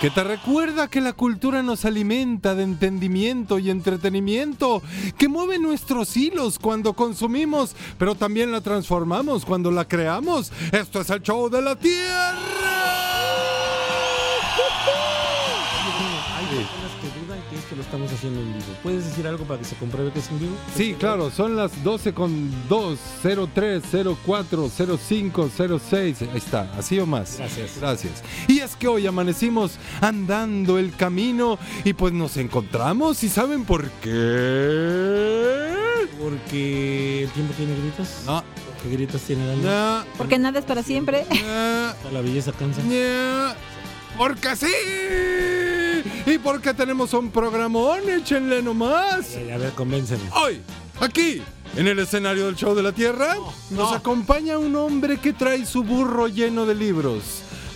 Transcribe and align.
que 0.00 0.10
te 0.10 0.22
recuerda 0.22 0.88
que 0.88 1.00
la 1.00 1.14
cultura 1.14 1.62
nos 1.62 1.84
alimenta 1.84 2.54
de 2.54 2.62
entendimiento 2.62 3.58
y 3.58 3.70
entretenimiento, 3.70 4.82
que 5.16 5.28
mueve 5.28 5.58
nuestros 5.58 6.14
hilos 6.16 6.58
cuando 6.58 6.92
consumimos, 6.92 7.74
pero 7.98 8.14
también 8.14 8.52
la 8.52 8.60
transformamos 8.60 9.46
cuando 9.46 9.70
la 9.70 9.86
creamos. 9.86 10.52
Esto 10.72 11.00
es 11.00 11.10
el 11.10 11.22
show 11.22 11.48
de 11.48 11.62
la 11.62 11.76
Tierra. 11.76 12.53
Estamos 17.84 18.12
haciendo 18.12 18.40
en 18.40 18.52
vivo. 18.52 18.64
¿Puedes 18.82 19.04
decir 19.06 19.26
algo 19.26 19.44
para 19.44 19.58
que 19.60 19.64
se 19.64 19.76
compruebe 19.76 20.10
que 20.10 20.18
es 20.18 20.28
en 20.30 20.40
vivo? 20.40 20.56
Sí, 20.76 20.94
claro, 20.98 21.30
son 21.30 21.56
las 21.56 21.82
12 21.84 22.12
con 22.12 22.50
2, 22.68 22.98
03, 23.54 23.82
04, 24.24 24.70
05, 24.98 25.50
06. 25.78 26.22
Ahí 26.22 26.28
está, 26.34 26.70
así 26.78 26.98
o 26.98 27.06
más. 27.06 27.36
Gracias. 27.38 27.78
Gracias. 27.80 28.22
Y 28.48 28.58
es 28.60 28.74
que 28.76 28.88
hoy 28.88 29.06
amanecimos 29.06 29.72
andando 30.00 30.78
el 30.78 30.94
camino 30.96 31.58
y 31.84 31.92
pues 31.92 32.12
nos 32.12 32.36
encontramos 32.36 33.22
y 33.24 33.28
¿saben 33.28 33.64
por 33.64 33.88
qué? 34.02 35.74
Porque 36.20 37.24
el 37.24 37.30
tiempo 37.30 37.52
tiene 37.56 37.72
gritos. 37.76 38.08
No, 38.26 38.42
¿Qué 38.82 38.90
gritos 38.90 39.22
tiene 39.22 39.50
alma? 39.50 39.62
no, 40.04 40.12
Porque 40.18 40.38
nada 40.38 40.58
es 40.58 40.64
para 40.64 40.82
siempre. 40.82 41.24
no, 41.30 42.10
La 42.12 42.20
belleza 42.20 42.52
cansa. 42.52 42.82
no. 42.82 43.73
Porque 44.16 44.56
sí. 44.56 44.66
Y 46.26 46.38
porque 46.38 46.72
tenemos 46.74 47.12
un 47.14 47.30
programón, 47.30 48.08
échenle 48.08 48.62
nomás. 48.62 49.34
Eh, 49.34 49.52
A 49.52 49.58
ver, 49.58 49.72
convénceme. 49.72 50.22
Hoy, 50.34 50.60
aquí, 51.00 51.42
en 51.76 51.88
el 51.88 51.98
escenario 51.98 52.46
del 52.46 52.56
show 52.56 52.74
de 52.74 52.82
la 52.82 52.92
Tierra, 52.92 53.34
nos 53.70 53.90
no. 53.90 53.94
acompaña 53.94 54.58
un 54.58 54.74
hombre 54.76 55.18
que 55.18 55.32
trae 55.32 55.66
su 55.66 55.82
burro 55.82 56.28
lleno 56.28 56.64
de 56.66 56.74
libros, 56.74 57.22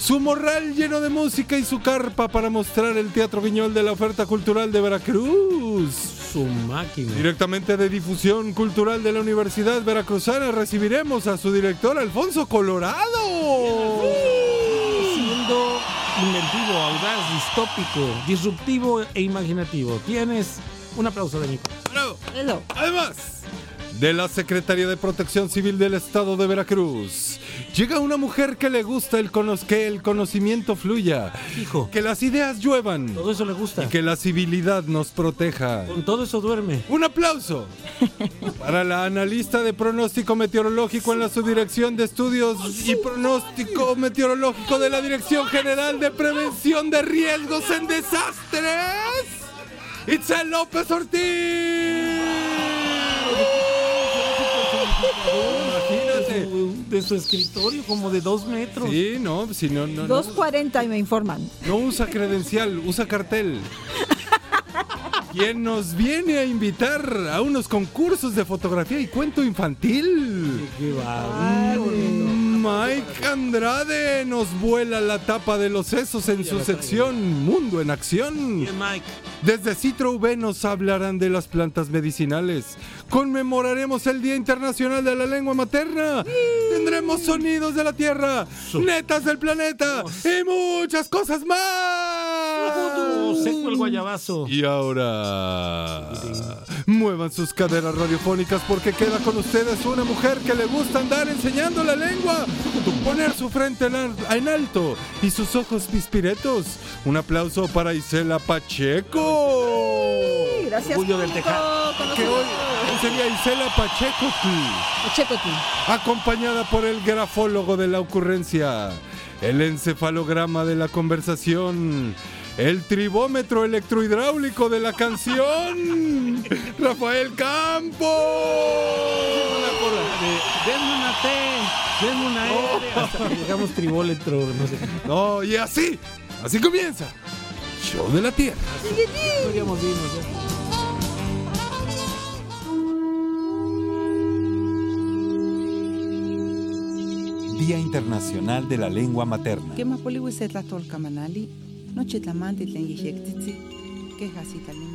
su 0.01 0.19
morral 0.21 0.75
lleno 0.75 1.01
de 1.01 1.09
música 1.11 1.59
y 1.59 1.65
su 1.65 1.81
carpa 1.83 2.29
para 2.29 2.49
mostrar 2.51 2.97
el 2.97 3.13
Teatro 3.13 3.41
Viñol 3.41 3.75
de 3.75 3.83
la 3.83 3.93
oferta 3.93 4.25
cultural 4.27 4.71
de 4.73 4.81
Veracruz. 4.81 5.95
Su 6.33 6.45
máquina. 6.45 7.13
Directamente 7.15 7.77
de 7.77 7.89
difusión 7.89 8.53
cultural 8.53 9.03
de 9.03 9.13
la 9.13 9.21
Universidad 9.21 9.83
Veracruzana 9.83 10.53
recibiremos 10.53 11.27
a 11.27 11.37
su 11.39 11.53
director 11.53 11.99
Alfonso 11.99 12.47
Colorado. 12.47 14.05
Siendo 15.15 15.81
inventivo, 16.21 16.77
audaz, 16.77 17.33
distópico, 17.33 18.23
disruptivo 18.27 19.03
e 19.15 19.21
imaginativo. 19.23 20.01
Tienes 20.07 20.59
un 20.97 21.07
aplauso 21.07 21.41
de 21.41 21.59
Bravo. 21.93 22.19
Hello. 22.35 22.63
Además 22.75 23.43
de 24.01 24.13
la 24.13 24.29
Secretaría 24.29 24.87
de 24.87 24.97
Protección 24.97 25.51
Civil 25.51 25.79
del 25.79 25.95
Estado 25.95 26.37
de 26.37 26.47
Veracruz, 26.47 27.41
llega 27.79 28.01
una 28.01 28.17
mujer 28.17 28.57
que 28.57 28.71
le 28.71 28.83
gusta 28.83 29.21
el 29.21 29.31
cono- 29.31 29.57
que 29.57 29.87
el 29.87 30.03
conocimiento 30.03 30.75
fluya, 30.75 31.33
hijo. 31.61 31.89
que 31.93 32.03
las 32.03 32.25
ideas 32.25 32.59
lluevan 32.59 33.15
Todo 33.15 33.31
eso 33.31 33.45
le 33.45 33.53
gusta. 33.53 33.85
y 33.85 33.87
que 33.87 34.03
la 34.03 34.17
civilidad 34.17 34.83
nos 34.83 35.09
proteja. 35.09 35.85
Con 35.87 36.05
todo 36.05 36.25
eso 36.25 36.41
duerme. 36.41 36.83
Un 36.89 37.05
aplauso 37.05 37.67
para 38.59 38.83
la 38.83 39.05
analista 39.05 39.63
de 39.63 39.73
pronóstico 39.75 40.35
meteorológico 40.35 41.13
en 41.13 41.21
la 41.21 41.29
subdirección 41.29 41.97
de 41.97 42.05
estudios 42.05 42.59
y 42.85 42.97
pronóstico 42.97 43.95
meteorológico 43.95 44.79
de 44.81 44.91
la 44.91 45.01
Dirección 45.01 45.47
General 45.47 46.01
de 46.01 46.11
Prevención 46.11 46.91
de 46.91 47.03
Riesgos 47.03 47.71
en 47.71 47.87
Desastres, 47.87 49.25
Itzel 50.09 50.51
López 50.51 50.91
Ortiz. 50.91 51.19
De 56.89 57.03
su 57.03 57.15
escritorio, 57.15 57.83
como 57.85 58.11
de 58.11 58.21
dos 58.21 58.47
metros. 58.47 58.91
Sí, 58.91 59.17
no, 59.21 59.53
si 59.53 59.69
no, 59.69 59.87
no, 59.87 60.07
no, 60.07 60.23
2.40 60.23 60.85
y 60.85 60.89
me 60.89 60.99
informan. 60.99 61.49
no 61.67 61.77
usa 61.77 62.07
credencial, 62.07 62.79
usa 62.85 63.07
cartel. 63.07 63.61
¿Quién 65.33 65.63
nos 65.63 65.95
viene 65.95 66.39
a 66.39 66.45
invitar 66.45 67.29
a 67.33 67.43
unos 67.43 67.69
concursos 67.69 68.35
de 68.35 68.45
fotografía 68.45 68.99
y 68.99 69.07
cuento 69.07 69.45
infantil? 69.45 70.69
Qué 70.79 70.93
va. 70.93 71.77
Mike 72.59 73.25
Andrade 73.25 74.25
nos 74.25 74.49
vuela 74.61 75.01
la 75.01 75.21
tapa 75.21 75.59
de 75.59 75.69
los 75.69 75.87
sesos 75.87 76.29
en 76.29 76.45
su 76.45 76.59
sección 76.59 77.45
Mundo 77.45 77.81
en 77.81 77.91
Acción. 77.91 78.67
Desde 79.43 79.77
Citro 79.77 80.13
V 80.13 80.37
nos 80.37 80.65
hablarán 80.65 81.21
de 81.21 81.31
las 81.31 81.47
plantas 81.47 81.89
medicinales. 81.89 82.77
Conmemoraremos 83.11 84.07
el 84.09 84.21
Día 84.21 84.35
Internacional 84.35 85.05
de 85.05 85.15
la 85.15 85.27
Lengua 85.27 85.55
Materna. 85.55 86.25
Tendremos 86.71 87.23
sonidos 87.23 87.77
de 87.77 87.85
la 87.85 87.93
Tierra, 87.93 88.47
netas 88.75 89.25
del 89.25 89.39
planeta 89.39 90.03
y 90.25 90.45
muchas 90.45 91.09
cosas 91.09 91.45
más. 91.47 91.59
Seco 93.43 93.69
el 93.69 93.77
guayabazo. 93.77 94.47
Y 94.49 94.65
ahora, 94.65 96.11
muevan 96.87 97.31
sus 97.31 97.55
caderas 97.55 97.95
radiofónicas 97.95 98.63
porque 98.67 98.93
queda 98.93 99.19
con 99.19 99.37
ustedes 99.37 99.87
una 99.87 100.05
mujer 100.05 100.39
que 100.39 100.55
le 100.55 100.67
gusta 100.67 100.99
andar 100.99 101.29
enseñando 101.29 101.85
la 101.85 101.95
lengua, 101.95 102.47
poner 103.05 103.33
su 103.33 103.49
frente 103.51 103.87
en, 103.87 103.95
al- 103.97 104.15
en 104.31 104.49
alto 104.49 104.97
y 105.23 105.31
sus 105.31 105.55
ojos 105.57 105.85
pispiretos. 105.85 106.67
Un 107.05 107.17
aplauso 107.17 107.67
para 107.69 107.95
Isela 107.95 108.39
Pacheco. 108.39 109.55
Gracias. 110.67 110.99
Orgullo 110.99 111.19
del 111.19 111.33
Tejado. 111.33 111.95
Que 112.15 112.27
hoy 112.27 112.45
sería 113.01 113.27
Isela 113.27 113.67
Pacheco, 113.77 114.27
Ochecotl. 115.11 115.49
acompañada 115.87 116.65
por 116.71 116.85
el 116.85 117.01
grafólogo 117.03 117.77
de 117.77 117.87
la 117.89 118.01
ocurrencia, 118.01 118.91
el 119.41 119.61
encefalograma 119.63 120.65
de 120.65 120.75
la 120.77 120.89
conversación, 120.89 122.15
el 122.59 122.83
tribómetro 122.83 123.65
electrohidráulico 123.65 124.69
de 124.69 124.81
la 124.81 124.93
canción, 124.93 126.45
Rafael 126.79 127.33
Campos. 127.35 128.09
Denme 130.67 130.97
una 130.97 131.13
T, 131.23 131.29
denme 132.01 132.27
una. 132.27 132.45
Hasta 133.03 133.29
que 133.29 133.37
llegamos 133.37 133.71
tribóletro, 133.71 134.47
no 134.47 134.67
sé. 134.67 134.79
No, 135.07 135.43
y 135.43 135.57
así, 135.57 135.99
así 136.45 136.61
comienza. 136.61 137.07
Show 137.83 138.11
de 138.13 138.23
la 138.23 138.33
Tierra. 138.33 138.57
Podríamos 139.45 139.83
irnos 139.83 140.15
ya. 140.17 140.49
Día 147.59 147.79
Internacional 147.79 148.69
de 148.69 148.79
la 148.79 148.89
Lengua 148.89 149.25
Materna. 149.25 149.75
Kema 149.75 149.99
poliwisetlatolkamanali, 149.99 151.49
nochitlamantli 151.95 152.67
tlen 152.67 152.87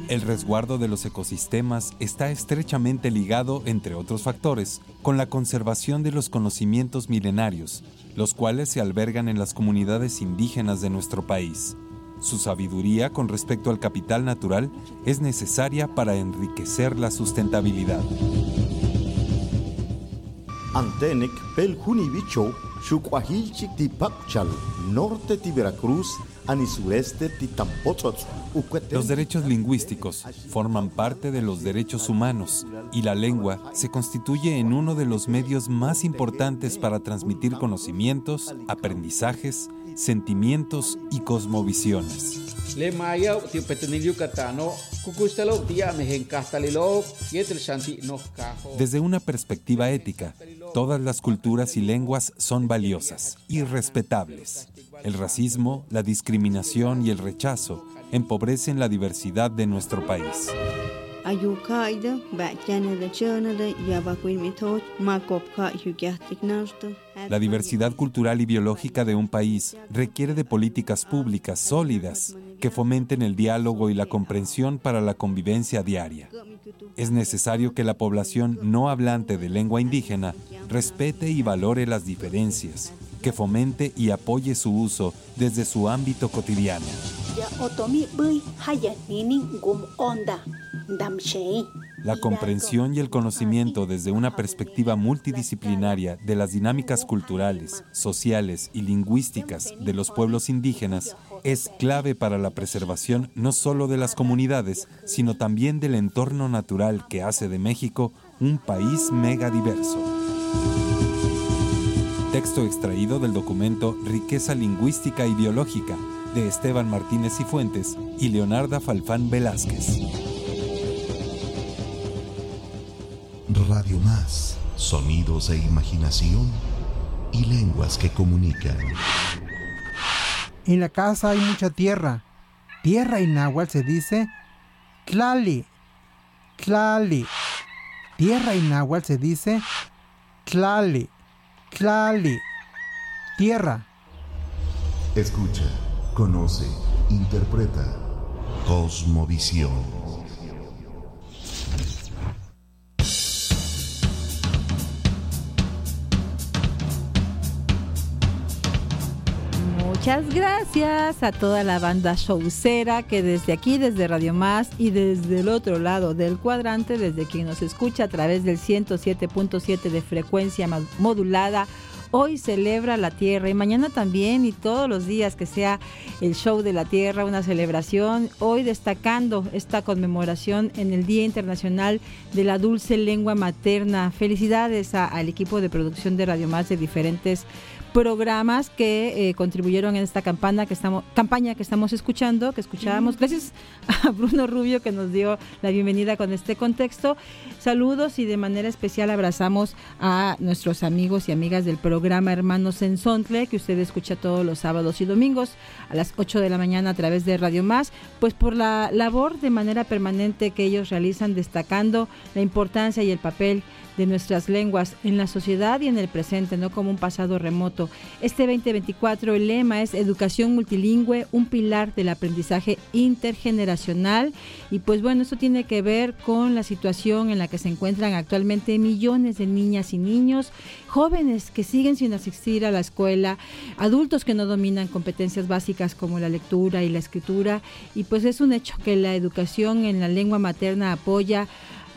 El 0.10 0.22
resguardo 0.22 0.78
de 0.78 0.88
los 0.88 1.06
ecosistemas 1.06 1.94
está 2.00 2.30
estrechamente 2.30 3.10
ligado, 3.10 3.64
entre 3.66 3.96
otros 3.96 4.24
factores, 4.24 4.82
con 5.02 5.16
la 5.18 5.28
conservación 5.28 6.04
de 6.04 6.12
los 6.12 6.30
conocimientos 6.30 7.10
milenarios, 7.10 7.84
los 8.16 8.34
cuales 8.34 8.70
se 8.70 8.82
albergan 8.82 9.30
en 9.30 9.40
las 9.40 9.54
comunidades 9.54 10.22
indígenas 10.22 10.82
de 10.82 10.90
nuestro 10.90 11.26
país. 11.26 11.78
Su 12.20 12.38
sabiduría 12.38 13.12
con 13.12 13.28
respecto 13.28 13.70
al 13.70 13.80
capital 13.80 14.26
natural 14.26 14.72
es 15.06 15.22
necesaria 15.22 15.94
para 15.94 16.16
enriquecer 16.16 16.98
la 17.00 17.12
sustentabilidad. 17.12 18.02
Antenek 20.74 21.32
pel 21.56 21.76
Junibicho, 21.76 22.54
Xucuajilchic 22.82 23.76
ti 23.76 23.90
Papchal, 23.90 24.48
norte 24.90 25.38
Veracruz, 25.54 26.08
Los 28.92 29.08
derechos 29.08 29.46
lingüísticos 29.46 30.26
forman 30.50 30.90
parte 30.90 31.32
de 31.32 31.42
los 31.42 31.64
derechos 31.64 32.10
humanos 32.10 32.66
y 32.92 33.02
la 33.02 33.16
lengua 33.16 33.72
se 33.74 33.90
constituye 33.90 34.60
en 34.60 34.74
uno 34.74 34.96
de 34.96 35.06
los 35.06 35.28
medios 35.28 35.70
más 35.70 36.04
importantes 36.04 36.78
para 36.78 37.00
transmitir 37.00 37.54
conocimientos, 37.54 38.54
aprendizajes, 38.68 39.70
sentimientos 39.96 40.98
y 41.12 41.22
cosmovisiones. 41.22 42.40
Desde 48.78 49.00
una 49.00 49.20
perspectiva 49.20 49.90
ética, 49.92 50.34
todas 50.74 51.00
las 51.00 51.22
culturas 51.22 51.78
y 51.78 51.82
lenguas 51.82 52.34
son 52.38 52.68
valiosas 52.68 53.38
y 53.48 53.62
respetables. 53.62 54.70
El 55.04 55.14
racismo, 55.14 55.86
la 55.90 56.02
discriminación 56.02 57.06
y 57.06 57.12
el 57.12 57.20
rechazo 57.20 57.86
empobrecen 58.12 58.80
la 58.80 58.90
diversidad 58.90 59.52
de 59.52 59.68
nuestro 59.68 60.06
país. 60.06 60.50
La 67.30 67.40
diversidad 67.40 67.96
cultural 67.96 68.42
y 68.42 68.46
biológica 68.46 69.06
de 69.06 69.16
un 69.16 69.28
país 69.30 69.78
requiere 69.90 70.34
de 70.34 70.44
políticas 70.44 71.06
públicas 71.06 71.60
sólidas 71.60 72.36
que 72.60 72.72
fomenten 72.72 73.22
el 73.22 73.36
diálogo 73.36 73.90
y 73.90 73.94
la 73.94 74.06
comprensión 74.06 74.80
para 74.80 75.00
la 75.00 75.14
convivencia 75.14 75.82
diaria. 75.82 76.30
Es 76.98 77.12
necesario 77.12 77.74
que 77.74 77.84
la 77.84 77.98
población 77.98 78.60
no 78.62 78.90
hablante 78.90 79.38
de 79.38 79.50
lengua 79.50 79.80
indígena 79.80 80.36
respete 80.70 81.30
y 81.30 81.42
valore 81.42 81.86
las 81.86 82.06
diferencias 82.06 82.94
que 83.24 83.32
fomente 83.32 83.92
y 83.96 84.12
apoye 84.12 84.54
su 84.54 84.72
uso 84.72 85.14
desde 85.38 85.66
su 85.66 85.90
ámbito 85.90 86.30
cotidiano. 86.30 86.86
La 92.04 92.18
comprensión 92.18 92.94
y 92.94 93.00
el 93.00 93.10
conocimiento 93.10 93.88
desde 93.88 94.12
una 94.12 94.36
perspectiva 94.36 94.96
multidisciplinaria 94.96 96.18
de 96.18 96.36
las 96.36 96.52
dinámicas 96.52 97.06
culturales, 97.06 97.84
sociales 97.92 98.70
y 98.74 98.82
lingüísticas 98.82 99.74
de 99.80 99.94
los 99.94 100.12
pueblos 100.12 100.50
indígenas 100.50 101.16
es 101.44 101.72
clave 101.80 102.14
para 102.14 102.38
la 102.38 102.52
preservación 102.52 103.32
no 103.36 103.52
solo 103.52 103.88
de 103.88 103.98
las 103.98 104.16
comunidades, 104.16 104.88
sino 105.06 105.36
también 105.36 105.80
del 105.80 105.96
entorno 105.96 106.50
natural 106.50 107.08
que 107.08 107.24
hace 107.24 107.48
de 107.48 107.58
México 107.58 108.12
un 108.40 108.58
país 108.58 109.12
megadiverso. 109.12 110.23
Texto 112.32 112.66
extraído 112.66 113.20
del 113.20 113.34
documento 113.34 113.96
Riqueza 114.06 114.56
Lingüística 114.56 115.26
y 115.26 115.34
Biológica 115.34 115.96
de 116.34 116.48
Esteban 116.48 116.90
Martínez 116.90 117.40
y 117.40 117.44
Fuentes 117.44 117.98
y 118.20 118.30
Leonarda 118.30 118.80
Falfán 118.80 119.30
Velázquez. 119.30 120.00
Radio 123.70 124.00
Más, 124.00 124.58
sonidos 124.76 125.48
de 125.50 125.58
imaginación 125.58 126.52
y 127.32 127.46
lenguas 127.46 127.98
que 127.98 128.10
comunican. 128.10 128.78
En 130.66 130.80
la 130.80 130.90
casa 130.90 131.32
hay 131.32 131.40
mucha 131.40 131.70
tierra. 131.70 132.24
Tierra 132.84 133.20
en 133.20 133.34
náhuatl 133.34 133.72
se 133.72 133.84
dice 133.84 134.28
tlali, 135.06 135.66
tlali. 136.58 137.26
Tierra 138.18 138.54
en 138.54 138.70
náhuatl 138.70 139.06
se 139.06 139.18
dice 139.18 139.62
tlali, 140.46 141.10
tlali. 141.70 142.40
Tierra. 143.38 143.86
Escucha, 145.16 145.70
conoce, 146.14 146.68
interpreta. 147.10 147.86
Cosmovisión. 148.68 150.03
Muchas 160.04 160.36
gracias 160.36 161.24
a 161.24 161.32
toda 161.32 161.64
la 161.64 161.80
banda 161.80 162.16
showcera 162.16 163.04
que 163.04 163.24
desde 163.24 163.54
aquí, 163.54 163.78
desde 163.78 164.06
Radio 164.06 164.34
Más 164.34 164.70
y 164.78 164.90
desde 164.90 165.40
el 165.40 165.48
otro 165.48 165.80
lado 165.80 166.14
del 166.14 166.38
cuadrante, 166.38 166.98
desde 166.98 167.26
quien 167.26 167.48
nos 167.48 167.62
escucha 167.62 168.04
a 168.04 168.08
través 168.10 168.44
del 168.44 168.58
107.7 168.58 169.90
de 169.90 170.02
frecuencia 170.02 170.68
modulada, 171.00 171.68
hoy 172.12 172.38
celebra 172.38 172.98
la 172.98 173.12
Tierra 173.12 173.48
y 173.48 173.54
mañana 173.54 173.88
también 173.88 174.44
y 174.44 174.52
todos 174.52 174.90
los 174.90 175.08
días 175.08 175.38
que 175.38 175.46
sea 175.46 175.80
el 176.20 176.36
show 176.36 176.64
de 176.64 176.74
la 176.74 176.84
Tierra, 176.84 177.24
una 177.24 177.42
celebración, 177.42 178.30
hoy 178.40 178.64
destacando 178.64 179.48
esta 179.54 179.84
conmemoración 179.84 180.74
en 180.76 180.92
el 180.92 181.06
Día 181.06 181.24
Internacional 181.24 182.02
de 182.34 182.44
la 182.44 182.58
Dulce 182.58 182.98
Lengua 182.98 183.36
Materna. 183.36 184.12
Felicidades 184.12 184.96
al 184.96 185.30
equipo 185.30 185.62
de 185.62 185.70
producción 185.70 186.18
de 186.18 186.26
Radio 186.26 186.50
Más 186.50 186.68
de 186.68 186.76
diferentes 186.76 187.46
programas 187.94 188.70
que 188.70 189.30
eh, 189.30 189.34
contribuyeron 189.36 189.96
en 189.96 190.04
esta 190.04 190.22
campaña 190.22 190.66
que 190.66 190.74
estamos 190.74 191.04
campaña 191.14 191.56
que 191.56 191.64
estamos 191.64 191.94
escuchando, 191.94 192.52
que 192.52 192.62
escuchábamos. 192.62 193.18
Gracias 193.18 193.54
a 194.04 194.10
Bruno 194.10 194.48
Rubio 194.48 194.82
que 194.82 194.92
nos 194.92 195.12
dio 195.14 195.38
la 195.62 195.70
bienvenida 195.70 196.18
con 196.18 196.34
este 196.34 196.56
contexto. 196.56 197.16
Saludos 197.60 198.20
y 198.20 198.26
de 198.26 198.36
manera 198.36 198.68
especial 198.68 199.10
abrazamos 199.12 199.76
a 200.00 200.36
nuestros 200.40 200.84
amigos 200.84 201.30
y 201.30 201.32
amigas 201.32 201.66
del 201.66 201.78
programa 201.78 202.34
Hermanos 202.34 202.82
en 202.82 202.98
Sontle, 202.98 203.48
que 203.48 203.58
usted 203.58 203.78
escucha 203.78 204.16
todos 204.16 204.46
los 204.46 204.60
sábados 204.60 205.00
y 205.00 205.06
domingos 205.06 205.52
a 205.90 205.96
las 205.96 206.14
8 206.18 206.40
de 206.40 206.50
la 206.50 206.58
mañana 206.58 206.90
a 206.90 206.94
través 206.96 207.26
de 207.26 207.38
Radio 207.38 207.64
Más, 207.64 207.94
pues 208.20 208.34
por 208.34 208.56
la 208.56 208.90
labor 208.92 209.40
de 209.40 209.52
manera 209.52 209.84
permanente 209.84 210.52
que 210.52 210.66
ellos 210.66 210.90
realizan 210.90 211.36
destacando 211.36 212.08
la 212.34 212.42
importancia 212.42 213.04
y 213.04 213.12
el 213.12 213.20
papel 213.20 213.64
de 213.98 214.06
nuestras 214.06 214.50
lenguas 214.50 214.96
en 215.04 215.18
la 215.18 215.28
sociedad 215.28 215.80
y 215.82 215.88
en 215.88 215.98
el 215.98 216.08
presente, 216.08 216.58
no 216.58 216.70
como 216.70 216.90
un 216.90 216.98
pasado 216.98 217.40
remoto. 217.40 217.90
Este 218.22 218.48
2024 218.48 219.34
el 219.36 219.48
lema 219.48 219.82
es 219.82 219.94
Educación 219.94 220.56
Multilingüe, 220.56 221.28
un 221.32 221.46
pilar 221.46 221.94
del 221.94 222.10
aprendizaje 222.10 222.78
intergeneracional. 222.92 224.34
Y 224.72 224.80
pues 224.80 225.02
bueno, 225.02 225.22
esto 225.22 225.38
tiene 225.38 225.66
que 225.66 225.82
ver 225.82 226.14
con 226.14 226.56
la 226.56 226.64
situación 226.64 227.30
en 227.30 227.40
la 227.40 227.48
que 227.48 227.58
se 227.58 227.70
encuentran 227.70 228.14
actualmente 228.14 228.78
millones 228.80 229.38
de 229.38 229.48
niñas 229.48 229.94
y 229.94 229.98
niños, 229.98 230.52
jóvenes 230.88 231.52
que 231.52 231.64
siguen 231.64 231.96
sin 231.96 232.14
asistir 232.14 232.66
a 232.66 232.72
la 232.72 232.80
escuela, 232.80 233.38
adultos 233.78 234.26
que 234.26 234.34
no 234.34 234.46
dominan 234.46 234.88
competencias 234.88 235.48
básicas 235.48 235.96
como 235.96 236.20
la 236.20 236.30
lectura 236.30 236.84
y 236.84 236.90
la 236.90 237.00
escritura. 237.00 237.62
Y 237.96 238.06
pues 238.06 238.26
es 238.26 238.42
un 238.42 238.54
hecho 238.54 238.76
que 238.84 238.96
la 238.96 239.16
educación 239.16 239.86
en 239.86 240.00
la 240.00 240.08
lengua 240.08 240.40
materna 240.40 240.92
apoya 240.92 241.48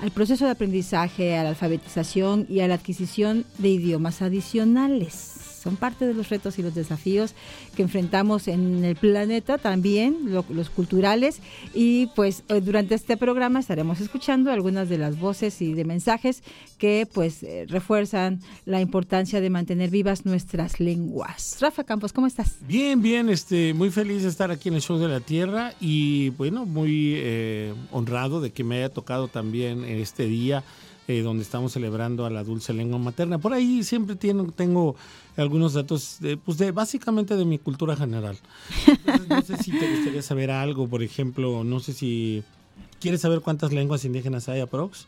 al 0.02 0.10
proceso 0.10 0.44
de 0.44 0.50
aprendizaje, 0.50 1.36
a 1.36 1.42
la 1.42 1.50
alfabetización 1.50 2.46
y 2.48 2.60
a 2.60 2.68
la 2.68 2.74
adquisición 2.74 3.44
de 3.58 3.68
idiomas 3.68 4.22
adicionales. 4.22 5.35
Son 5.66 5.74
parte 5.74 6.06
de 6.06 6.14
los 6.14 6.28
retos 6.28 6.60
y 6.60 6.62
los 6.62 6.76
desafíos 6.76 7.34
que 7.74 7.82
enfrentamos 7.82 8.46
en 8.46 8.84
el 8.84 8.94
planeta 8.94 9.58
también, 9.58 10.16
los 10.30 10.70
culturales. 10.70 11.40
Y 11.74 12.06
pues 12.14 12.44
eh, 12.48 12.60
durante 12.60 12.94
este 12.94 13.16
programa 13.16 13.58
estaremos 13.58 14.00
escuchando 14.00 14.52
algunas 14.52 14.88
de 14.88 14.96
las 14.96 15.18
voces 15.18 15.60
y 15.60 15.74
de 15.74 15.84
mensajes 15.84 16.44
que 16.78 17.08
pues 17.12 17.42
eh, 17.42 17.66
refuerzan 17.68 18.38
la 18.64 18.80
importancia 18.80 19.40
de 19.40 19.50
mantener 19.50 19.90
vivas 19.90 20.24
nuestras 20.24 20.78
lenguas. 20.78 21.56
Rafa 21.60 21.82
Campos, 21.82 22.12
¿cómo 22.12 22.28
estás? 22.28 22.58
Bien, 22.68 23.02
bien, 23.02 23.28
este, 23.28 23.74
muy 23.74 23.90
feliz 23.90 24.22
de 24.22 24.28
estar 24.28 24.52
aquí 24.52 24.68
en 24.68 24.76
el 24.76 24.82
Show 24.82 24.98
de 24.98 25.08
la 25.08 25.18
Tierra 25.18 25.72
y 25.80 26.28
bueno, 26.30 26.64
muy 26.64 27.14
eh, 27.16 27.74
honrado 27.90 28.40
de 28.40 28.52
que 28.52 28.62
me 28.62 28.76
haya 28.76 28.90
tocado 28.90 29.26
también 29.26 29.84
este 29.84 30.26
día 30.26 30.62
eh, 31.08 31.20
donde 31.20 31.42
estamos 31.42 31.72
celebrando 31.72 32.26
a 32.26 32.30
la 32.30 32.42
dulce 32.42 32.72
lengua 32.72 32.98
materna. 32.98 33.38
Por 33.38 33.52
ahí 33.52 33.84
siempre 33.84 34.16
tengo, 34.16 34.50
tengo 34.52 34.96
algunos 35.36 35.74
datos, 35.74 36.16
de, 36.20 36.36
pues 36.36 36.58
de, 36.58 36.72
básicamente 36.72 37.36
de 37.36 37.44
mi 37.44 37.58
cultura 37.58 37.96
general. 37.96 38.36
no 39.28 39.42
sé 39.42 39.56
si 39.58 39.70
te 39.70 39.90
gustaría 39.90 40.22
saber 40.22 40.50
algo, 40.50 40.88
por 40.88 41.02
ejemplo, 41.02 41.64
no 41.64 41.80
sé 41.80 41.92
si 41.92 42.42
quieres 43.00 43.20
saber 43.20 43.40
cuántas 43.40 43.72
lenguas 43.72 44.04
indígenas 44.04 44.48
hay 44.48 44.60
aprox. 44.60 45.06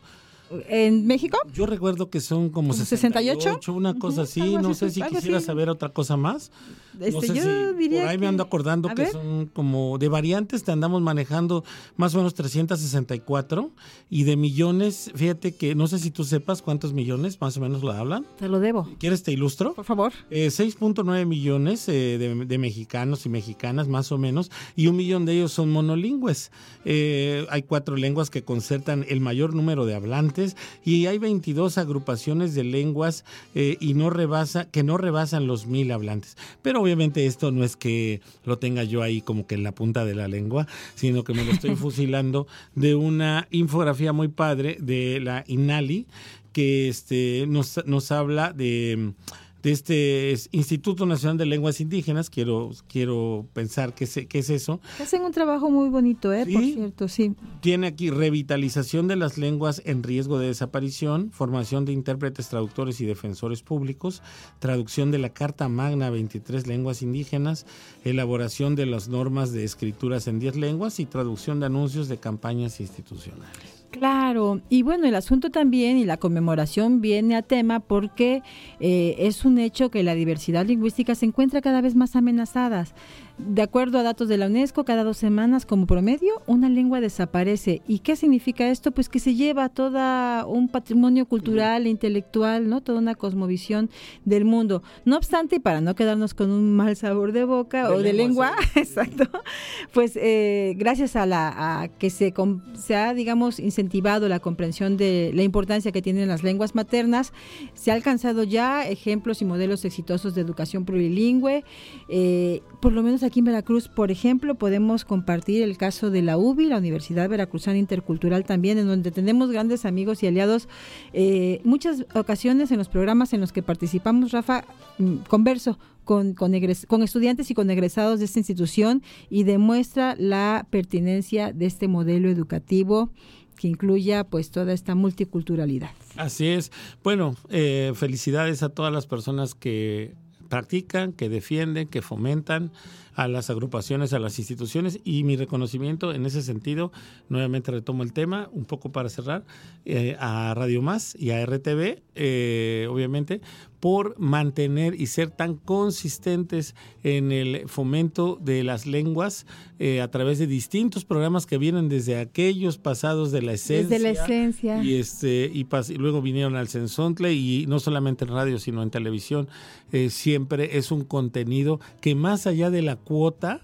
¿En 0.67 1.05
México? 1.07 1.37
Yo 1.53 1.65
recuerdo 1.65 2.09
que 2.09 2.19
son 2.21 2.49
como 2.49 2.73
68, 2.73 3.59
una 3.73 3.97
cosa 3.97 4.23
así. 4.23 4.57
no 4.57 4.73
sé 4.73 4.89
si 4.89 5.01
quisiera 5.01 5.39
saber 5.39 5.69
otra 5.69 5.89
cosa 5.89 6.17
más. 6.17 6.51
Este, 6.99 7.33
yo 7.33 7.73
diría 7.73 8.01
por 8.01 8.09
ahí 8.09 8.17
me 8.17 8.27
ando 8.27 8.43
acordando 8.43 8.89
que 8.89 9.07
son 9.07 9.45
como 9.47 9.97
de 9.97 10.09
variantes, 10.09 10.63
te 10.63 10.71
andamos 10.71 11.01
manejando 11.01 11.63
más 11.95 12.13
o 12.13 12.17
menos 12.17 12.33
364 12.33 13.71
y 14.09 14.23
de 14.23 14.35
millones, 14.35 15.11
fíjate 15.15 15.55
que 15.55 15.75
no 15.75 15.87
sé 15.87 15.99
si 15.99 16.11
tú 16.11 16.25
sepas 16.25 16.61
cuántos 16.61 16.91
millones 16.91 17.39
más 17.39 17.55
o 17.57 17.61
menos 17.61 17.83
lo 17.83 17.91
hablan. 17.91 18.25
Te 18.37 18.49
lo 18.49 18.59
debo. 18.59 18.89
¿Quieres 18.99 19.23
te 19.23 19.31
ilustro? 19.31 19.73
Por 19.73 19.85
favor. 19.85 20.11
6.9 20.29 21.21
eh, 21.21 21.25
millones 21.25 21.87
eh, 21.87 22.17
de, 22.17 22.57
mexicanos 22.57 23.25
y 23.25 23.29
mexicanas 23.29 23.87
más 23.87 24.11
o 24.11 24.17
menos 24.17 24.51
y 24.75 24.87
un 24.87 24.97
millón 24.97 25.25
de 25.25 25.33
ellos 25.33 25.53
son 25.53 25.71
monolingües. 25.71 26.51
Eh, 26.83 27.45
hay 27.49 27.63
cuatro 27.63 27.95
lenguas 27.95 28.29
que 28.29 28.43
concertan 28.43 29.05
el 29.07 29.21
mayor 29.21 29.53
número 29.53 29.85
de 29.85 29.95
hablantes 29.95 30.38
y 30.83 31.05
hay 31.05 31.17
22 31.17 31.77
agrupaciones 31.77 32.55
de 32.55 32.63
lenguas 32.63 33.25
y 33.53 33.93
no 33.93 34.09
rebasa, 34.09 34.65
que 34.65 34.83
no 34.83 34.97
rebasan 34.97 35.47
los 35.47 35.67
mil 35.67 35.91
hablantes. 35.91 36.37
Pero 36.61 36.81
obviamente 36.81 37.25
esto 37.25 37.51
no 37.51 37.63
es 37.63 37.75
que 37.75 38.21
lo 38.45 38.57
tenga 38.57 38.83
yo 38.83 39.01
ahí 39.01 39.21
como 39.21 39.47
que 39.47 39.55
en 39.55 39.63
la 39.63 39.73
punta 39.73 40.05
de 40.05 40.15
la 40.15 40.27
lengua, 40.27 40.67
sino 40.95 41.23
que 41.23 41.33
me 41.33 41.43
lo 41.43 41.51
estoy 41.51 41.75
fusilando 41.75 42.47
de 42.75 42.95
una 42.95 43.47
infografía 43.51 44.13
muy 44.13 44.27
padre 44.27 44.77
de 44.79 45.19
la 45.19 45.43
INALI 45.47 46.07
que 46.53 46.89
este, 46.89 47.45
nos, 47.47 47.79
nos 47.85 48.11
habla 48.11 48.53
de 48.53 49.13
de 49.61 49.71
este 49.71 50.35
Instituto 50.51 51.05
Nacional 51.05 51.37
de 51.37 51.45
Lenguas 51.45 51.81
Indígenas, 51.81 52.29
quiero, 52.29 52.71
quiero 52.87 53.45
pensar 53.53 53.93
que, 53.93 54.05
es, 54.05 54.19
que 54.27 54.39
es 54.39 54.49
eso. 54.49 54.79
Hacen 54.99 55.23
un 55.23 55.31
trabajo 55.31 55.69
muy 55.69 55.89
bonito, 55.89 56.33
¿eh? 56.33 56.45
Por 56.51 56.63
cierto, 56.63 57.07
sí. 57.07 57.35
Tiene 57.61 57.87
aquí 57.87 58.09
revitalización 58.09 59.07
de 59.07 59.15
las 59.15 59.37
lenguas 59.37 59.81
en 59.85 60.03
riesgo 60.03 60.39
de 60.39 60.47
desaparición, 60.47 61.31
formación 61.31 61.85
de 61.85 61.93
intérpretes, 61.93 62.49
traductores 62.49 63.01
y 63.01 63.05
defensores 63.05 63.61
públicos, 63.61 64.21
traducción 64.59 65.11
de 65.11 65.19
la 65.19 65.29
Carta 65.29 65.67
Magna 65.67 66.09
23 66.09 66.67
lenguas 66.67 67.01
indígenas, 67.01 67.65
elaboración 68.03 68.75
de 68.75 68.85
las 68.85 69.09
normas 69.09 69.51
de 69.51 69.63
escrituras 69.63 70.27
en 70.27 70.39
10 70.39 70.55
lenguas 70.55 70.99
y 70.99 71.05
traducción 71.05 71.59
de 71.59 71.65
anuncios 71.65 72.07
de 72.07 72.17
campañas 72.17 72.79
institucionales. 72.79 73.78
Claro, 73.91 74.61
y 74.69 74.83
bueno, 74.83 75.07
el 75.07 75.15
asunto 75.15 75.49
también 75.49 75.97
y 75.97 76.05
la 76.05 76.17
conmemoración 76.17 77.01
viene 77.01 77.35
a 77.35 77.41
tema 77.41 77.79
porque 77.79 78.43
eh, 78.79 79.15
es 79.17 79.45
un 79.45 79.57
hecho 79.57 79.89
que 79.89 80.03
la 80.03 80.13
diversidad 80.13 80.67
lingüística 80.67 81.15
se 81.15 81.25
encuentra 81.25 81.59
cada 81.61 81.81
vez 81.81 81.95
más 81.95 82.15
amenazada. 82.15 82.85
De 83.39 83.61
acuerdo 83.61 83.99
a 83.99 84.03
datos 84.03 84.27
de 84.27 84.37
la 84.37 84.47
UNESCO, 84.47 84.83
cada 84.83 85.05
dos 85.05 85.15
semanas 85.15 85.65
como 85.65 85.87
promedio 85.87 86.41
una 86.45 86.67
lengua 86.67 86.99
desaparece. 86.99 87.81
¿Y 87.87 87.99
qué 87.99 88.17
significa 88.17 88.69
esto? 88.69 88.91
Pues 88.91 89.07
que 89.07 89.19
se 89.19 89.33
lleva 89.33 89.69
todo 89.69 90.45
un 90.47 90.67
patrimonio 90.67 91.25
cultural 91.25 91.85
e 91.85 91.89
intelectual, 91.89 92.67
¿no? 92.67 92.81
Toda 92.81 92.99
una 92.99 93.15
cosmovisión 93.15 93.89
del 94.25 94.43
mundo. 94.43 94.83
No 95.05 95.15
obstante, 95.15 95.55
y 95.55 95.59
para 95.59 95.79
no 95.79 95.95
quedarnos 95.95 96.33
con 96.33 96.51
un 96.51 96.75
mal 96.75 96.97
sabor 96.97 97.31
de 97.31 97.45
boca 97.45 97.89
o 97.89 97.99
de 97.99 98.11
lengua, 98.11 98.51
exacto, 98.75 99.23
pues 99.93 100.17
eh, 100.17 100.73
gracias 100.77 101.15
a 101.15 101.25
la 101.25 101.81
a 101.81 101.87
que 101.87 102.09
se, 102.09 102.33
se 102.75 102.95
ha, 102.95 103.13
digamos, 103.13 103.59
incentivado 103.59 104.27
la 104.27 104.39
comprensión 104.39 104.97
de 104.97 105.31
la 105.33 105.43
importancia 105.43 105.93
que 105.93 106.01
tienen 106.01 106.27
las 106.27 106.43
lenguas 106.43 106.75
maternas, 106.75 107.31
se 107.73 107.91
ha 107.91 107.93
alcanzado 107.93 108.43
ya 108.43 108.85
ejemplos 108.85 109.41
y 109.41 109.45
modelos 109.45 109.85
exitosos 109.85 110.35
de 110.35 110.41
educación 110.41 110.83
plurilingüe, 110.83 111.63
eh, 112.09 112.61
por 112.81 112.91
lo 112.91 113.01
menos 113.01 113.23
aquí 113.23 113.28
en 113.35 113.45
Veracruz, 113.45 113.87
por 113.87 114.11
ejemplo, 114.11 114.55
podemos 114.55 115.05
compartir 115.05 115.61
el 115.61 115.77
caso 115.77 116.09
de 116.09 116.21
la 116.21 116.37
UBI, 116.37 116.65
la 116.65 116.77
Universidad 116.77 117.29
Veracruzana 117.29 117.77
Intercultural 117.77 118.43
también, 118.43 118.77
en 118.77 118.87
donde 118.87 119.11
tenemos 119.11 119.51
grandes 119.51 119.85
amigos 119.85 120.23
y 120.23 120.27
aliados. 120.27 120.67
Eh, 121.13 121.61
muchas 121.63 122.05
ocasiones 122.15 122.71
en 122.71 122.77
los 122.77 122.89
programas 122.89 123.33
en 123.33 123.41
los 123.41 123.51
que 123.51 123.61
participamos, 123.61 124.31
Rafa, 124.31 124.65
mm, 124.97 125.17
converso 125.27 125.77
con, 126.03 126.33
con, 126.33 126.53
con, 126.87 127.03
estudiantes 127.03 127.51
y 127.51 127.53
con 127.53 127.69
egresados 127.69 128.19
de 128.19 128.25
esta 128.25 128.39
institución 128.39 129.03
y 129.29 129.43
demuestra 129.43 130.15
la 130.17 130.65
pertinencia 130.71 131.53
de 131.53 131.67
este 131.67 131.87
modelo 131.87 132.29
educativo 132.29 133.11
que 133.59 133.67
incluya 133.67 134.23
pues 134.23 134.49
toda 134.51 134.73
esta 134.73 134.95
multiculturalidad. 134.95 135.91
Así 136.15 136.47
es. 136.47 136.71
Bueno, 137.03 137.35
eh, 137.49 137.91
felicidades 137.93 138.63
a 138.63 138.69
todas 138.69 138.91
las 138.91 139.05
personas 139.05 139.53
que 139.53 140.15
practican, 140.49 141.13
que 141.13 141.29
defienden, 141.29 141.87
que 141.87 142.01
fomentan 142.01 142.71
a 143.15 143.27
las 143.27 143.49
agrupaciones, 143.49 144.13
a 144.13 144.19
las 144.19 144.39
instituciones. 144.39 144.99
Y 145.03 145.23
mi 145.23 145.35
reconocimiento 145.35 146.13
en 146.13 146.25
ese 146.25 146.41
sentido, 146.41 146.91
nuevamente 147.29 147.71
retomo 147.71 148.03
el 148.03 148.13
tema, 148.13 148.49
un 148.51 148.65
poco 148.65 148.91
para 148.91 149.09
cerrar, 149.09 149.43
eh, 149.85 150.15
a 150.19 150.53
Radio 150.55 150.81
Más 150.81 151.15
y 151.19 151.31
a 151.31 151.45
RTV, 151.45 152.01
eh, 152.15 152.87
obviamente, 152.89 153.41
por 153.79 154.19
mantener 154.19 154.99
y 154.99 155.07
ser 155.07 155.31
tan 155.31 155.55
consistentes 155.55 156.75
en 157.03 157.31
el 157.31 157.67
fomento 157.67 158.37
de 158.41 158.63
las 158.63 158.85
lenguas 158.85 159.45
eh, 159.79 160.01
a 160.01 160.09
través 160.11 160.39
de 160.39 160.47
distintos 160.47 161.05
programas 161.05 161.45
que 161.45 161.57
vienen 161.57 161.89
desde 161.89 162.17
aquellos 162.17 162.77
pasados 162.77 163.31
de 163.31 163.41
la 163.41 163.53
esencia. 163.53 163.97
Desde 163.97 164.03
la 164.03 164.09
esencia. 164.09 164.83
Y, 164.83 164.95
este, 164.95 165.49
y, 165.53 165.65
luego 165.97 166.21
vinieron 166.21 166.55
al 166.55 166.67
Censontle 166.67 167.33
y 167.33 167.65
no 167.67 167.79
solamente 167.79 168.25
en 168.25 168.31
radio, 168.31 168.59
sino 168.59 168.83
en 168.83 168.89
televisión. 168.89 169.47
siempre 170.09 170.77
es 170.77 170.91
un 170.91 171.03
contenido 171.03 171.79
que 172.01 172.15
más 172.15 172.47
allá 172.47 172.69
de 172.69 172.81
la 172.81 172.95
cuota 172.95 173.61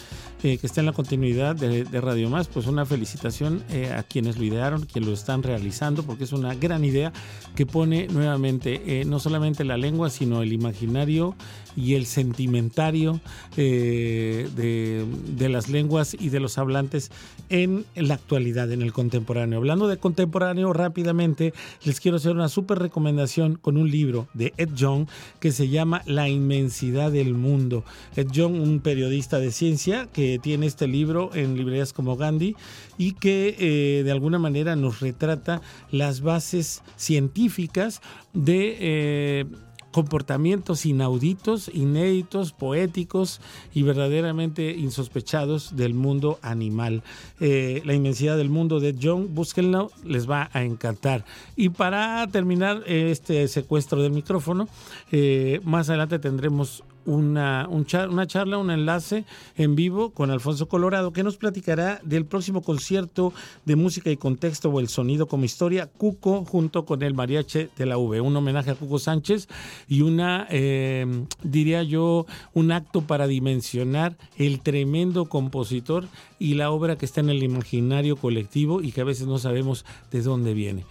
eh, 0.43 0.59
que 0.59 0.67
está 0.67 0.81
en 0.81 0.87
la 0.87 0.93
continuidad 0.93 1.55
de, 1.55 1.85
de 1.85 2.01
Radio 2.01 2.29
Más. 2.31 2.49
Pues 2.49 2.67
una 2.67 2.85
felicitación 2.85 3.63
eh, 3.71 3.93
a 3.93 4.03
quienes 4.03 4.39
lo 4.39 4.45
idearon, 4.45 4.87
quienes 4.87 5.09
lo 5.09 5.15
están 5.15 5.45
realizando, 5.45 6.03
porque 6.03 6.25
es 6.25 6.33
una 6.33 6.57
gran 6.57 6.85
idea 6.85 7.13
que 7.55 7.65
pone 7.65 8.09
nuevamente 8.09 9.05
no 9.07 9.21
solamente 9.21 9.63
la 9.63 9.77
lengua, 9.77 10.11
sino 10.11 10.43
el 10.43 10.53
imaginario 10.53 11.37
y 11.77 11.95
el 11.95 12.07
sentimentario 12.07 13.21
eh, 13.57 14.49
de, 14.57 15.05
de 15.37 15.49
las 15.49 15.69
lenguas 15.69 16.17
y 16.19 16.29
de 16.29 16.41
los 16.41 16.59
hablantes 16.59 17.11
en 17.49 17.85
la 17.95 18.15
actualidad, 18.15 18.71
en 18.73 18.83
el 18.83 18.93
contemporáneo. 18.93 19.59
Hablando 19.59 19.89
de 19.89 19.99
contemporáneo, 19.99 20.73
rápidamente 20.73 21.53
les 21.85 22.01
quiero 22.01 22.17
hacer 22.17 22.33
una 22.33 22.49
súper 22.49 22.79
recomendación 22.79 23.57
con 23.57 23.77
un 23.77 23.91
libro 23.91 24.29
de 24.33 24.55
Ed 24.57 24.71
Young 24.75 25.07
que 25.41 25.53
se 25.53 25.69
llama 25.69 26.03
La 26.07 26.29
inmensidad 26.29 27.13
del 27.13 27.35
mundo. 27.35 27.85
Ed 28.17 28.29
Young, 28.31 28.55
un 28.55 28.81
periodista 28.81 29.39
de 29.39 29.53
ciencia 29.53 30.09
que 30.13 30.39
tiene 30.43 30.67
este 30.67 30.87
libro 30.87 31.31
en 31.35 31.57
librerías 31.57 31.93
como 31.93 32.17
Gandhi 32.17 32.57
y 32.97 33.13
que 33.13 33.57
eh, 33.59 34.03
de 34.03 34.11
alguna 34.11 34.39
manera 34.39 34.77
nos 34.77 35.01
retrata 35.01 35.61
las 35.91 36.21
bases 36.21 36.83
científicas 36.97 38.01
de... 38.33 38.77
eh, 38.81 39.45
comportamientos 39.93 40.87
inauditos, 40.87 41.71
inéditos, 41.73 42.53
poéticos 42.53 43.41
y 43.73 43.83
verdaderamente 43.83 44.73
insospechados 44.73 45.77
del 45.77 45.95
mundo 45.95 46.39
animal. 46.43 47.03
Eh, 47.41 47.83
la 47.85 47.95
inmensidad 47.95 48.37
del 48.37 48.49
mundo 48.49 48.81
de 48.81 48.97
John, 49.01 49.35
búsquenlo, 49.35 49.91
les 50.05 50.29
va 50.29 50.51
a 50.53 50.65
encantar. 50.65 51.25
Y 51.55 51.69
para 51.69 52.27
terminar 52.29 52.83
eh, 52.87 53.11
este 53.11 53.47
secuestro 53.49 54.03
del 54.03 54.13
micrófono, 54.13 54.69
eh, 55.13 55.61
más 55.63 55.89
adelante 55.89 56.19
tendremos 56.19 56.83
una, 57.07 57.69
una 57.69 58.27
charla, 58.27 58.59
un 58.59 58.71
enlace 58.71 59.25
en 59.57 59.75
vivo 59.75 60.11
con 60.11 60.31
Alfonso 60.31 60.69
Colorado, 60.69 61.13
que 61.13 61.23
nos 61.23 61.37
platicará 61.37 62.01
del 62.03 62.27
próximo 62.27 62.63
concierto 62.63 63.33
de 63.65 63.77
música 63.77 64.11
y 64.11 64.17
contexto 64.17 64.71
o 64.71 64.81
el 64.81 64.89
sonido 64.89 65.27
como 65.27 65.45
historia, 65.45 65.87
Cuco, 65.87 66.45
junto 66.45 66.85
con 66.85 67.03
el 67.03 67.15
mariachi 67.15 67.69
de 67.77 67.87
la 67.87 67.99
V. 67.99 68.21
Un 68.21 68.37
homenaje 68.37 68.71
a 68.71 68.75
Cuco 68.75 68.99
Sánchez 68.99 69.49
y 69.89 70.03
una, 70.03 70.47
eh, 70.51 71.07
diría 71.43 71.83
yo, 71.83 72.27
un 72.55 72.73
acto 72.73 73.03
para 73.03 73.27
dimensionar 73.27 74.17
el 74.37 74.61
tremendo 74.61 75.27
compositor 75.27 76.07
y 76.39 76.55
la 76.55 76.71
obra 76.71 76.97
que 76.97 77.07
está 77.07 77.21
en 77.21 77.31
el 77.31 77.43
imaginario 77.43 78.17
colectivo 78.17 78.83
y 78.83 78.93
que 78.93 79.01
a 79.01 79.05
veces 79.05 79.27
no 79.27 79.39
sabemos 79.39 79.85
de 80.11 80.23
dónde 80.23 80.55
viene. 80.55 80.85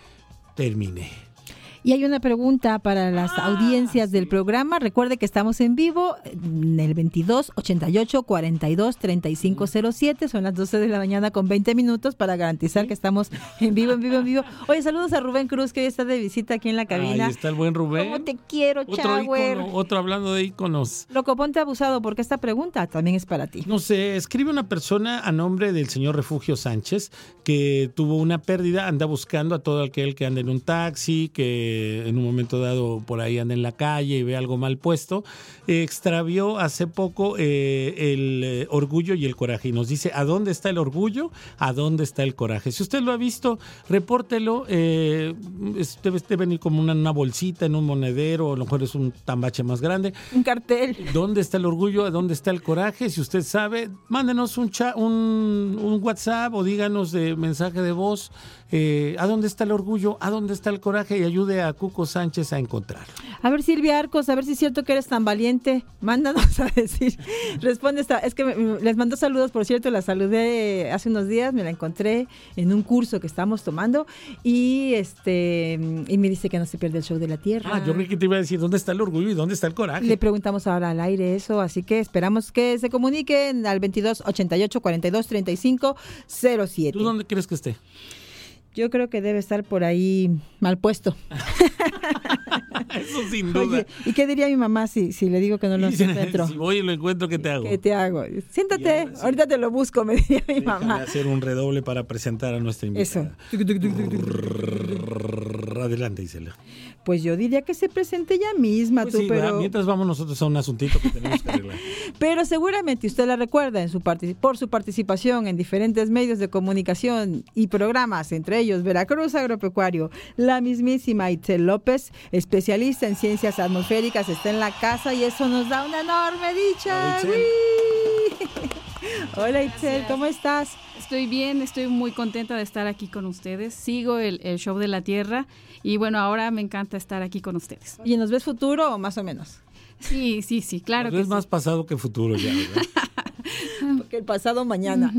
Terminé. 0.55 1.30
Y 1.83 1.93
hay 1.93 2.05
una 2.05 2.19
pregunta 2.19 2.77
para 2.77 3.09
las 3.09 3.35
audiencias 3.39 4.11
del 4.11 4.27
programa. 4.27 4.77
Recuerde 4.77 5.17
que 5.17 5.25
estamos 5.25 5.59
en 5.61 5.75
vivo 5.75 6.15
en 6.25 6.79
el 6.79 6.93
22 6.93 7.51
88 7.55 8.21
42 8.21 8.97
35 8.97 9.65
07. 9.91 10.27
Son 10.27 10.43
las 10.43 10.53
12 10.53 10.77
de 10.77 10.87
la 10.87 10.99
mañana 10.99 11.31
con 11.31 11.47
20 11.47 11.73
minutos 11.73 12.13
para 12.13 12.35
garantizar 12.35 12.85
que 12.85 12.93
estamos 12.93 13.31
en 13.59 13.73
vivo, 13.73 13.93
en 13.93 13.99
vivo, 13.99 14.17
en 14.17 14.25
vivo. 14.25 14.43
Oye, 14.67 14.83
saludos 14.83 15.11
a 15.13 15.21
Rubén 15.21 15.47
Cruz, 15.47 15.73
que 15.73 15.79
hoy 15.79 15.87
está 15.87 16.05
de 16.05 16.19
visita 16.19 16.53
aquí 16.53 16.69
en 16.69 16.75
la 16.75 16.85
cabina. 16.85 17.25
Ahí 17.25 17.31
está 17.31 17.49
el 17.49 17.55
buen 17.55 17.73
Rubén. 17.73 18.11
¿Cómo 18.11 18.23
te 18.23 18.37
quiero, 18.47 18.81
Otro, 18.81 19.23
ícono, 19.23 19.73
otro 19.73 19.97
hablando 19.97 20.35
de 20.35 20.43
íconos. 20.43 21.07
Loco, 21.09 21.35
ponte 21.35 21.59
abusado 21.59 21.99
porque 22.03 22.21
esta 22.21 22.37
pregunta 22.37 22.85
también 22.85 23.15
es 23.15 23.25
para 23.25 23.47
ti. 23.47 23.63
No 23.65 23.79
sé, 23.79 24.17
escribe 24.17 24.51
una 24.51 24.69
persona 24.69 25.21
a 25.21 25.31
nombre 25.31 25.73
del 25.73 25.89
señor 25.89 26.15
Refugio 26.15 26.55
Sánchez 26.55 27.11
que 27.43 27.91
tuvo 27.95 28.17
una 28.17 28.39
pérdida, 28.39 28.87
anda 28.87 29.07
buscando 29.07 29.55
a 29.55 29.59
todo 29.59 29.83
aquel 29.83 30.13
que 30.13 30.27
anda 30.27 30.41
en 30.41 30.49
un 30.49 30.61
taxi, 30.61 31.29
que 31.33 31.70
que 31.71 32.07
en 32.07 32.17
un 32.17 32.23
momento 32.23 32.59
dado 32.59 33.01
por 33.05 33.21
ahí 33.21 33.39
anda 33.39 33.53
en 33.53 33.61
la 33.61 33.71
calle 33.71 34.17
y 34.17 34.23
ve 34.23 34.35
algo 34.35 34.57
mal 34.57 34.77
puesto, 34.77 35.23
extravió 35.67 36.59
hace 36.59 36.87
poco 36.87 37.35
eh, 37.37 38.13
el 38.13 38.43
eh, 38.43 38.67
orgullo 38.69 39.13
y 39.13 39.25
el 39.25 39.35
coraje. 39.35 39.69
Y 39.69 39.71
nos 39.71 39.87
dice, 39.87 40.11
¿a 40.13 40.23
dónde 40.25 40.51
está 40.51 40.69
el 40.69 40.77
orgullo? 40.77 41.31
¿A 41.57 41.73
dónde 41.73 42.03
está 42.03 42.23
el 42.23 42.35
coraje? 42.35 42.71
Si 42.71 42.83
usted 42.83 43.01
lo 43.01 43.11
ha 43.11 43.17
visto, 43.17 43.59
repórtelo. 43.87 44.65
eh, 44.67 45.33
debe, 46.03 46.19
debe 46.19 46.35
venir 46.37 46.59
como 46.59 46.81
una, 46.81 46.93
una 46.93 47.11
bolsita 47.11 47.65
en 47.65 47.75
un 47.75 47.85
monedero, 47.85 48.53
a 48.53 48.57
lo 48.57 48.65
mejor 48.65 48.83
es 48.83 48.95
un 48.95 49.11
tambache 49.23 49.63
más 49.63 49.81
grande. 49.81 50.13
Un 50.33 50.43
cartel. 50.43 50.97
¿Dónde 51.13 51.41
está 51.41 51.57
el 51.57 51.65
orgullo? 51.65 52.05
¿A 52.05 52.11
dónde 52.11 52.33
está 52.33 52.51
el 52.51 52.61
coraje? 52.61 53.09
Si 53.09 53.21
usted 53.21 53.43
sabe, 53.43 53.89
mándenos 54.09 54.57
un, 54.57 54.71
un 54.97 55.99
WhatsApp 56.03 56.53
o 56.53 56.63
díganos 56.63 57.11
de 57.11 57.35
mensaje 57.35 57.81
de 57.81 57.91
voz. 57.91 58.31
Eh, 58.71 59.15
¿A 59.19 59.27
dónde 59.27 59.47
está 59.47 59.63
el 59.65 59.71
orgullo? 59.71 60.17
¿A 60.21 60.29
dónde 60.29 60.53
está 60.53 60.69
el 60.69 60.79
coraje? 60.79 61.17
Y 61.19 61.23
ayude 61.23 61.61
a 61.61 61.73
Cuco 61.73 62.05
Sánchez 62.05 62.53
a 62.53 62.59
encontrarlo. 62.59 63.13
A 63.43 63.49
ver, 63.49 63.63
Silvia 63.63 63.97
Arcos, 63.99 64.29
a 64.29 64.35
ver 64.35 64.45
si 64.45 64.51
es 64.53 64.59
cierto 64.59 64.83
que 64.83 64.91
eres 64.93 65.07
tan 65.07 65.25
valiente. 65.25 65.83
Mándanos 65.99 66.59
a 66.59 66.65
decir. 66.75 67.17
Responde 67.61 68.01
esta. 68.01 68.19
Es 68.19 68.33
que 68.35 68.43
me- 68.45 68.79
les 68.81 68.95
mandó 68.97 69.15
saludos, 69.17 69.51
por 69.51 69.65
cierto, 69.65 69.89
la 69.89 70.01
saludé 70.01 70.91
hace 70.91 71.09
unos 71.09 71.27
días, 71.27 71.53
me 71.53 71.63
la 71.63 71.69
encontré 71.69 72.27
en 72.55 72.71
un 72.73 72.81
curso 72.83 73.19
que 73.19 73.27
estamos 73.27 73.63
tomando 73.63 74.05
y 74.43 74.93
este 74.95 75.79
y 76.07 76.17
me 76.17 76.29
dice 76.29 76.49
que 76.49 76.59
no 76.59 76.65
se 76.65 76.77
pierde 76.77 76.99
el 76.99 77.03
show 77.03 77.17
de 77.19 77.27
la 77.27 77.37
tierra. 77.37 77.71
Ah, 77.73 77.83
yo 77.85 77.93
creí 77.93 78.07
que 78.07 78.17
te 78.17 78.25
iba 78.25 78.35
a 78.35 78.39
decir 78.39 78.59
dónde 78.59 78.77
está 78.77 78.91
el 78.91 79.01
orgullo 79.01 79.29
y 79.29 79.33
dónde 79.33 79.53
está 79.53 79.67
el 79.67 79.73
coraje. 79.73 80.05
Le 80.05 80.17
preguntamos 80.17 80.67
ahora 80.67 80.91
al 80.91 80.99
aire 80.99 81.35
eso, 81.35 81.61
así 81.61 81.83
que 81.83 81.99
esperamos 81.99 82.51
que 82.51 82.77
se 82.79 82.89
comuniquen 82.89 83.65
al 83.65 83.79
22 83.79 84.23
88 84.25 84.81
42 84.81 85.27
35 85.27 85.95
07. 86.27 86.91
¿Tú 86.97 87.03
dónde 87.03 87.25
crees 87.25 87.47
que 87.47 87.55
esté? 87.55 87.75
Yo 88.73 88.89
creo 88.89 89.09
que 89.09 89.21
debe 89.21 89.39
estar 89.39 89.63
por 89.63 89.83
ahí 89.83 90.29
mal 90.59 90.77
puesto. 90.77 91.15
Eso 92.99 93.21
sin 93.29 93.53
duda. 93.53 93.61
Oye, 93.79 93.85
¿y 94.05 94.13
qué 94.13 94.27
diría 94.27 94.47
mi 94.47 94.57
mamá 94.57 94.87
si, 94.87 95.11
si 95.13 95.29
le 95.29 95.39
digo 95.39 95.57
que 95.57 95.67
no 95.67 95.77
lo 95.77 95.87
encuentro? 95.89 96.47
si 96.47 96.57
voy 96.57 96.77
y 96.77 96.81
lo 96.81 96.91
encuentro, 96.91 97.27
¿qué 97.27 97.39
te 97.39 97.49
hago? 97.49 97.63
¿Qué 97.69 97.77
te 97.77 97.93
hago? 97.93 98.23
Siéntate, 98.49 99.07
ahorita 99.21 99.47
te 99.47 99.57
lo 99.57 99.71
busco, 99.71 100.03
me 100.05 100.15
diría 100.15 100.43
mi 100.47 100.55
Déjame 100.55 100.65
mamá. 100.85 101.01
hacer 101.03 101.27
un 101.27 101.41
redoble 101.41 101.81
para 101.81 102.03
presentar 102.07 102.53
a 102.53 102.59
nuestra 102.59 102.89
Eso. 102.95 103.19
invitada. 103.19 103.37
Adelante, 105.83 106.23
Isela. 106.23 106.55
Pues 107.03 107.23
yo 107.23 107.35
diría 107.35 107.63
que 107.63 107.73
se 107.73 107.89
presente 107.89 108.35
ella 108.35 108.53
misma, 108.57 109.03
Pues 109.03 109.13
tú, 109.15 109.19
sí, 109.21 109.25
pero, 109.27 109.57
Mientras 109.57 109.85
vamos 109.87 110.05
nosotros 110.05 110.39
a 110.41 110.45
un 110.45 110.55
asuntito 110.57 110.99
que 110.99 111.09
tenemos 111.09 111.41
que 111.41 111.49
arreglar. 111.49 111.77
pero 112.19 112.45
seguramente 112.45 113.07
usted 113.07 113.25
la 113.25 113.35
recuerda 113.35 113.81
en 113.81 113.89
su 113.89 114.01
por 114.39 114.57
su 114.57 114.69
participación 114.69 115.47
en 115.47 115.57
diferentes 115.57 116.09
medios 116.11 116.37
de 116.37 116.49
comunicación 116.49 117.43
y 117.55 117.67
programas, 117.67 118.31
entre 118.31 118.59
ellos 118.59 118.83
Veracruz 118.83 119.33
Agropecuario. 119.35 120.11
La 120.37 120.61
mismísima 120.61 121.31
Itzel 121.31 121.65
López, 121.65 122.11
especialista 122.31 122.80
en 122.81 123.15
ciencias 123.15 123.59
atmosféricas, 123.59 124.27
está 124.27 124.49
en 124.49 124.59
la 124.59 124.71
casa 124.71 125.13
y 125.13 125.23
eso 125.23 125.47
nos 125.47 125.69
da 125.69 125.85
una 125.85 126.01
enorme 126.01 126.51
dicha. 126.51 127.19
Hola, 127.21 127.21
Itzel. 127.21 127.43
¡Uy! 128.31 128.69
Hola 129.37 129.63
Itzel, 129.63 130.05
¿cómo 130.07 130.25
estás? 130.25 130.71
Estoy 130.97 131.27
bien, 131.27 131.61
estoy 131.61 131.85
muy 131.85 132.11
contenta 132.11 132.55
de 132.55 132.63
estar 132.63 132.87
aquí 132.87 133.07
con 133.07 133.27
ustedes. 133.27 133.75
Sigo 133.75 134.17
el, 134.17 134.39
el 134.41 134.57
show 134.57 134.79
de 134.79 134.87
la 134.87 135.01
Tierra 135.01 135.45
y 135.83 135.97
bueno, 135.97 136.17
ahora 136.17 136.49
me 136.49 136.61
encanta 136.61 136.97
estar 136.97 137.21
aquí 137.21 137.39
con 137.39 137.55
ustedes. 137.55 137.99
¿Y 138.03 138.17
nos 138.17 138.31
ves 138.31 138.43
futuro 138.43 138.95
o 138.95 138.97
más 138.97 139.15
o 139.19 139.23
menos? 139.23 139.59
Sí, 139.99 140.41
sí, 140.41 140.61
sí, 140.61 140.81
claro 140.81 141.09
Pues 141.09 141.19
que 141.19 141.21
es 141.21 141.27
más 141.27 141.45
pasado 141.45 141.85
que 141.85 141.97
futuro 141.97 142.35
ya, 142.35 142.51
¿verdad? 142.51 142.81
Porque 143.99 144.17
el 144.17 144.23
pasado 144.23 144.65
mañana. 144.65 145.13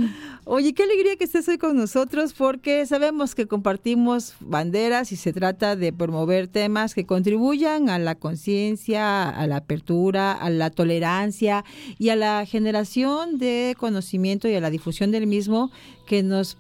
Oye, 0.45 0.75
qué 0.75 0.83
alegría 0.83 1.15
que 1.15 1.23
estés 1.23 1.47
hoy 1.47 1.57
con 1.57 1.77
nosotros 1.77 2.33
porque 2.33 2.85
sabemos 2.85 3.37
que 3.37 3.47
compartimos 3.47 4.35
banderas 4.41 5.13
y 5.13 5.17
se 5.17 5.33
trata 5.33 5.77
de 5.77 5.93
promover 5.93 6.49
temas 6.49 6.97
que 6.97 7.07
contribuyan 7.07 7.89
a 7.89 8.01
la 8.01 8.17
conciencia, 8.17 9.29
a 9.29 9.47
la 9.47 9.59
apertura, 9.59 10.33
a 10.33 10.51
la 10.51 10.71
tolerancia 10.71 11.65
y 11.97 12.09
a 12.09 12.17
la 12.17 12.45
generación 12.45 13.39
de 13.39 13.77
conocimiento 13.79 14.49
y 14.49 14.57
a 14.57 14.61
la 14.61 14.71
difusión 14.71 15.13
del 15.13 15.29
mismo 15.29 15.71
que 16.07 16.25
nos 16.25 16.57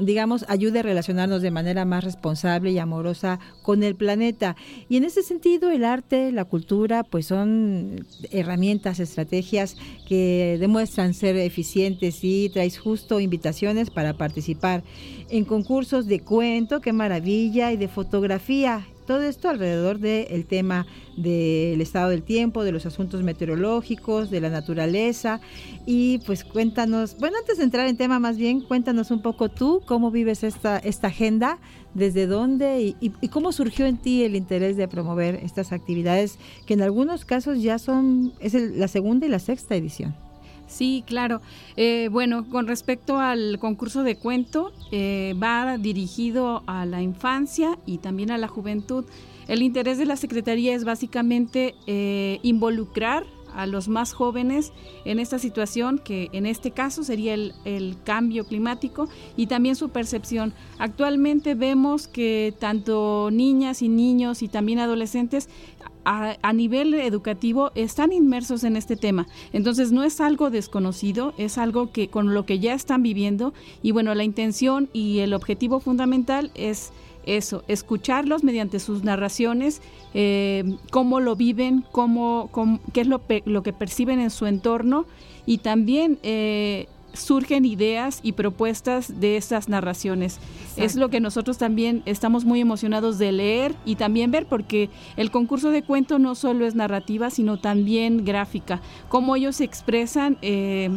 digamos, 0.00 0.44
ayude 0.48 0.80
a 0.80 0.82
relacionarnos 0.82 1.42
de 1.42 1.50
manera 1.50 1.84
más 1.84 2.04
responsable 2.04 2.70
y 2.70 2.78
amorosa 2.78 3.38
con 3.62 3.82
el 3.82 3.94
planeta. 3.94 4.56
Y 4.88 4.96
en 4.96 5.04
ese 5.04 5.22
sentido, 5.22 5.70
el 5.70 5.84
arte, 5.84 6.32
la 6.32 6.44
cultura, 6.44 7.04
pues 7.04 7.26
son 7.26 8.06
herramientas, 8.30 9.00
estrategias 9.00 9.76
que 10.06 10.56
demuestran 10.60 11.14
ser 11.14 11.36
eficientes 11.36 12.22
y 12.22 12.50
traes 12.50 12.78
justo 12.78 13.20
invitaciones 13.20 13.90
para 13.90 14.14
participar 14.14 14.82
en 15.30 15.44
concursos 15.44 16.06
de 16.06 16.20
cuento, 16.20 16.80
qué 16.80 16.92
maravilla, 16.92 17.72
y 17.72 17.76
de 17.76 17.88
fotografía. 17.88 18.86
Todo 19.08 19.22
esto 19.22 19.48
alrededor 19.48 19.98
del 20.00 20.44
tema 20.44 20.86
del 21.16 21.80
estado 21.80 22.10
del 22.10 22.22
tiempo, 22.22 22.62
de 22.62 22.72
los 22.72 22.84
asuntos 22.84 23.22
meteorológicos, 23.22 24.30
de 24.30 24.42
la 24.42 24.50
naturaleza. 24.50 25.40
Y 25.86 26.18
pues 26.26 26.44
cuéntanos, 26.44 27.16
bueno, 27.18 27.38
antes 27.40 27.56
de 27.56 27.64
entrar 27.64 27.88
en 27.88 27.96
tema 27.96 28.18
más 28.18 28.36
bien, 28.36 28.60
cuéntanos 28.60 29.10
un 29.10 29.22
poco 29.22 29.48
tú 29.48 29.80
cómo 29.86 30.10
vives 30.10 30.44
esta, 30.44 30.76
esta 30.78 31.06
agenda, 31.06 31.58
desde 31.94 32.26
dónde 32.26 32.82
y, 32.82 32.96
y- 33.00 33.12
y 33.22 33.28
cómo 33.28 33.50
surgió 33.52 33.86
en 33.86 33.96
ti 33.96 34.24
el 34.24 34.36
interés 34.36 34.76
de 34.76 34.86
promover 34.88 35.36
estas 35.36 35.72
actividades 35.72 36.38
que 36.66 36.74
en 36.74 36.82
algunos 36.82 37.24
casos 37.24 37.62
ya 37.62 37.78
son, 37.78 38.34
es 38.40 38.52
el- 38.52 38.78
la 38.78 38.88
segunda 38.88 39.24
y 39.26 39.30
la 39.30 39.38
sexta 39.38 39.74
edición. 39.74 40.14
Sí, 40.68 41.02
claro. 41.06 41.40
Eh, 41.76 42.08
bueno, 42.12 42.48
con 42.48 42.66
respecto 42.66 43.18
al 43.18 43.58
concurso 43.58 44.02
de 44.02 44.16
cuento, 44.16 44.72
eh, 44.92 45.34
va 45.42 45.78
dirigido 45.78 46.62
a 46.66 46.84
la 46.84 47.02
infancia 47.02 47.78
y 47.86 47.98
también 47.98 48.30
a 48.30 48.38
la 48.38 48.48
juventud. 48.48 49.04
El 49.48 49.62
interés 49.62 49.96
de 49.96 50.04
la 50.04 50.16
Secretaría 50.16 50.74
es 50.74 50.84
básicamente 50.84 51.74
eh, 51.86 52.38
involucrar 52.42 53.24
a 53.54 53.66
los 53.66 53.88
más 53.88 54.12
jóvenes 54.12 54.72
en 55.06 55.18
esta 55.18 55.38
situación, 55.38 55.98
que 55.98 56.28
en 56.32 56.44
este 56.44 56.70
caso 56.70 57.02
sería 57.02 57.32
el, 57.32 57.54
el 57.64 57.96
cambio 58.04 58.44
climático 58.44 59.08
y 59.36 59.46
también 59.46 59.74
su 59.74 59.88
percepción. 59.88 60.52
Actualmente 60.78 61.54
vemos 61.54 62.08
que 62.08 62.54
tanto 62.60 63.30
niñas 63.32 63.80
y 63.80 63.88
niños 63.88 64.42
y 64.42 64.48
también 64.48 64.80
adolescentes 64.80 65.48
a, 66.08 66.52
nivel 66.54 66.94
educativo 66.94 67.70
están 67.74 68.12
inmersos 68.12 68.64
en 68.64 68.76
este 68.76 68.96
tema. 68.96 69.26
Entonces 69.52 69.92
no 69.92 70.04
es 70.04 70.20
algo 70.20 70.48
desconocido, 70.50 71.34
es 71.36 71.58
algo 71.58 71.92
que 71.92 72.08
con 72.08 72.32
lo 72.32 72.46
que 72.46 72.58
ya 72.58 72.72
están 72.72 73.02
viviendo 73.02 73.52
y 73.82 73.92
bueno, 73.92 74.14
la 74.14 74.24
intención 74.24 74.88
y 74.92 75.18
el 75.18 75.34
objetivo 75.34 75.80
fundamental 75.80 76.50
es 76.54 76.92
eso, 77.26 77.62
escucharlos 77.68 78.42
mediante 78.42 78.80
sus 78.80 79.04
narraciones, 79.04 79.82
eh, 80.14 80.64
cómo 80.90 81.20
lo 81.20 81.36
viven, 81.36 81.84
cómo, 81.92 82.50
qué 82.94 83.02
es 83.02 83.06
lo, 83.06 83.20
lo 83.44 83.62
que 83.62 83.74
perciben 83.74 84.18
en 84.18 84.30
su 84.30 84.46
entorno 84.46 85.04
y 85.44 85.58
también 85.58 86.18
eh, 86.22 86.86
surgen 87.18 87.64
ideas 87.64 88.20
y 88.22 88.32
propuestas 88.32 89.20
de 89.20 89.36
estas 89.36 89.68
narraciones. 89.68 90.38
Es 90.76 90.96
lo 90.96 91.08
que 91.10 91.20
nosotros 91.20 91.58
también 91.58 92.02
estamos 92.06 92.44
muy 92.44 92.60
emocionados 92.60 93.18
de 93.18 93.32
leer 93.32 93.74
y 93.84 93.96
también 93.96 94.30
ver 94.30 94.46
porque 94.46 94.90
el 95.16 95.30
concurso 95.30 95.70
de 95.70 95.82
cuento 95.82 96.18
no 96.18 96.34
solo 96.34 96.66
es 96.66 96.74
narrativa, 96.74 97.30
sino 97.30 97.58
también 97.58 98.24
gráfica. 98.24 98.80
Cómo 99.08 99.36
ellos 99.36 99.56
se 99.56 99.64
expresan 99.64 100.38
eh, 100.42 100.90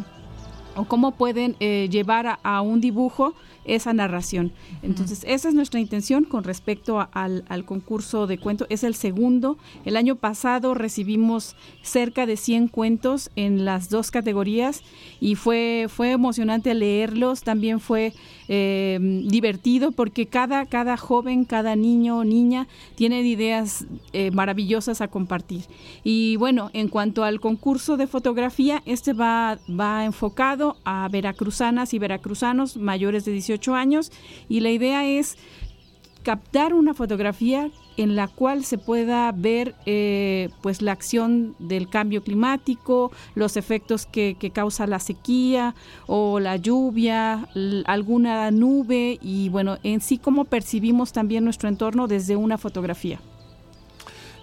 o 0.76 0.86
cómo 0.86 1.12
pueden 1.12 1.56
eh, 1.60 1.88
llevar 1.92 2.28
a, 2.28 2.40
a 2.44 2.62
un 2.62 2.82
dibujo 2.82 3.34
esa 3.66 3.94
narración. 3.94 4.52
Entonces, 4.82 5.24
esa 5.28 5.50
es 5.50 5.56
nuestra 5.56 5.80
intención 5.80 6.24
con 6.24 6.44
respecto 6.44 7.00
a- 7.00 7.10
al, 7.14 7.46
al 7.50 7.66
concurso 7.66 8.28
de 8.28 8.38
cuento. 8.38 8.66
Es 8.70 8.84
el 8.84 8.96
segundo. 8.96 9.58
El 9.86 9.96
año 9.98 10.16
pasado 10.16 10.74
recibimos 10.74 11.56
cerca 11.82 12.26
de 12.26 12.38
100 12.38 12.68
cuentos 12.70 13.30
en 13.36 13.66
las 13.66 13.90
dos 13.90 14.12
categorías 14.12 14.84
y 15.20 15.36
fue, 15.36 15.88
fue 15.90 16.12
emocionante 16.12 16.74
leerlos. 16.74 17.44
También 17.44 17.80
fue 17.80 18.14
eh, 18.48 18.98
divertido 19.28 19.92
porque 19.92 20.26
cada, 20.26 20.66
cada 20.66 20.98
joven, 20.98 21.46
cada 21.46 21.76
niño 21.76 22.18
o 22.18 22.24
niña 22.24 22.68
tiene 22.96 23.22
ideas 23.22 23.86
eh, 24.14 24.32
maravillosas 24.32 25.02
a 25.02 25.08
compartir. 25.08 25.66
Y 26.04 26.36
bueno, 26.38 26.70
en 26.74 26.88
cuanto 26.88 27.24
al 27.24 27.40
concurso 27.40 27.98
de 27.98 28.08
fotografía, 28.08 28.82
este 28.86 29.14
va, 29.14 29.60
va 29.70 30.06
enfocado 30.06 30.78
a 30.84 31.08
veracruzanas 31.12 31.94
y 31.94 32.00
veracruzanos 32.00 32.78
mayores 32.78 33.26
de 33.26 33.32
18 33.32 33.51
años 33.76 34.12
y 34.50 34.60
la 34.60 34.70
idea 34.70 35.06
es 35.08 35.38
captar 36.24 36.74
una 36.74 36.94
fotografía 36.94 37.72
en 37.98 38.16
la 38.16 38.28
cual 38.28 38.64
se 38.64 38.78
pueda 38.78 39.32
ver 39.32 39.76
eh, 39.86 40.50
pues 40.62 40.82
la 40.82 40.92
acción 40.92 41.56
del 41.60 41.90
cambio 41.90 42.24
climático, 42.24 43.12
los 43.36 43.58
efectos 43.58 44.06
que, 44.06 44.36
causa 44.54 44.88
la 44.88 45.00
sequía 45.00 45.76
o 46.08 46.40
la 46.40 46.58
lluvia, 46.58 47.48
alguna 47.86 48.52
nube 48.52 49.20
y 49.22 49.50
bueno, 49.50 49.78
en 49.84 50.02
sí 50.02 50.18
cómo 50.18 50.46
percibimos 50.46 51.12
también 51.12 51.44
nuestro 51.44 51.70
entorno 51.70 52.08
desde 52.08 52.36
una 52.36 52.58
fotografía. 52.58 53.20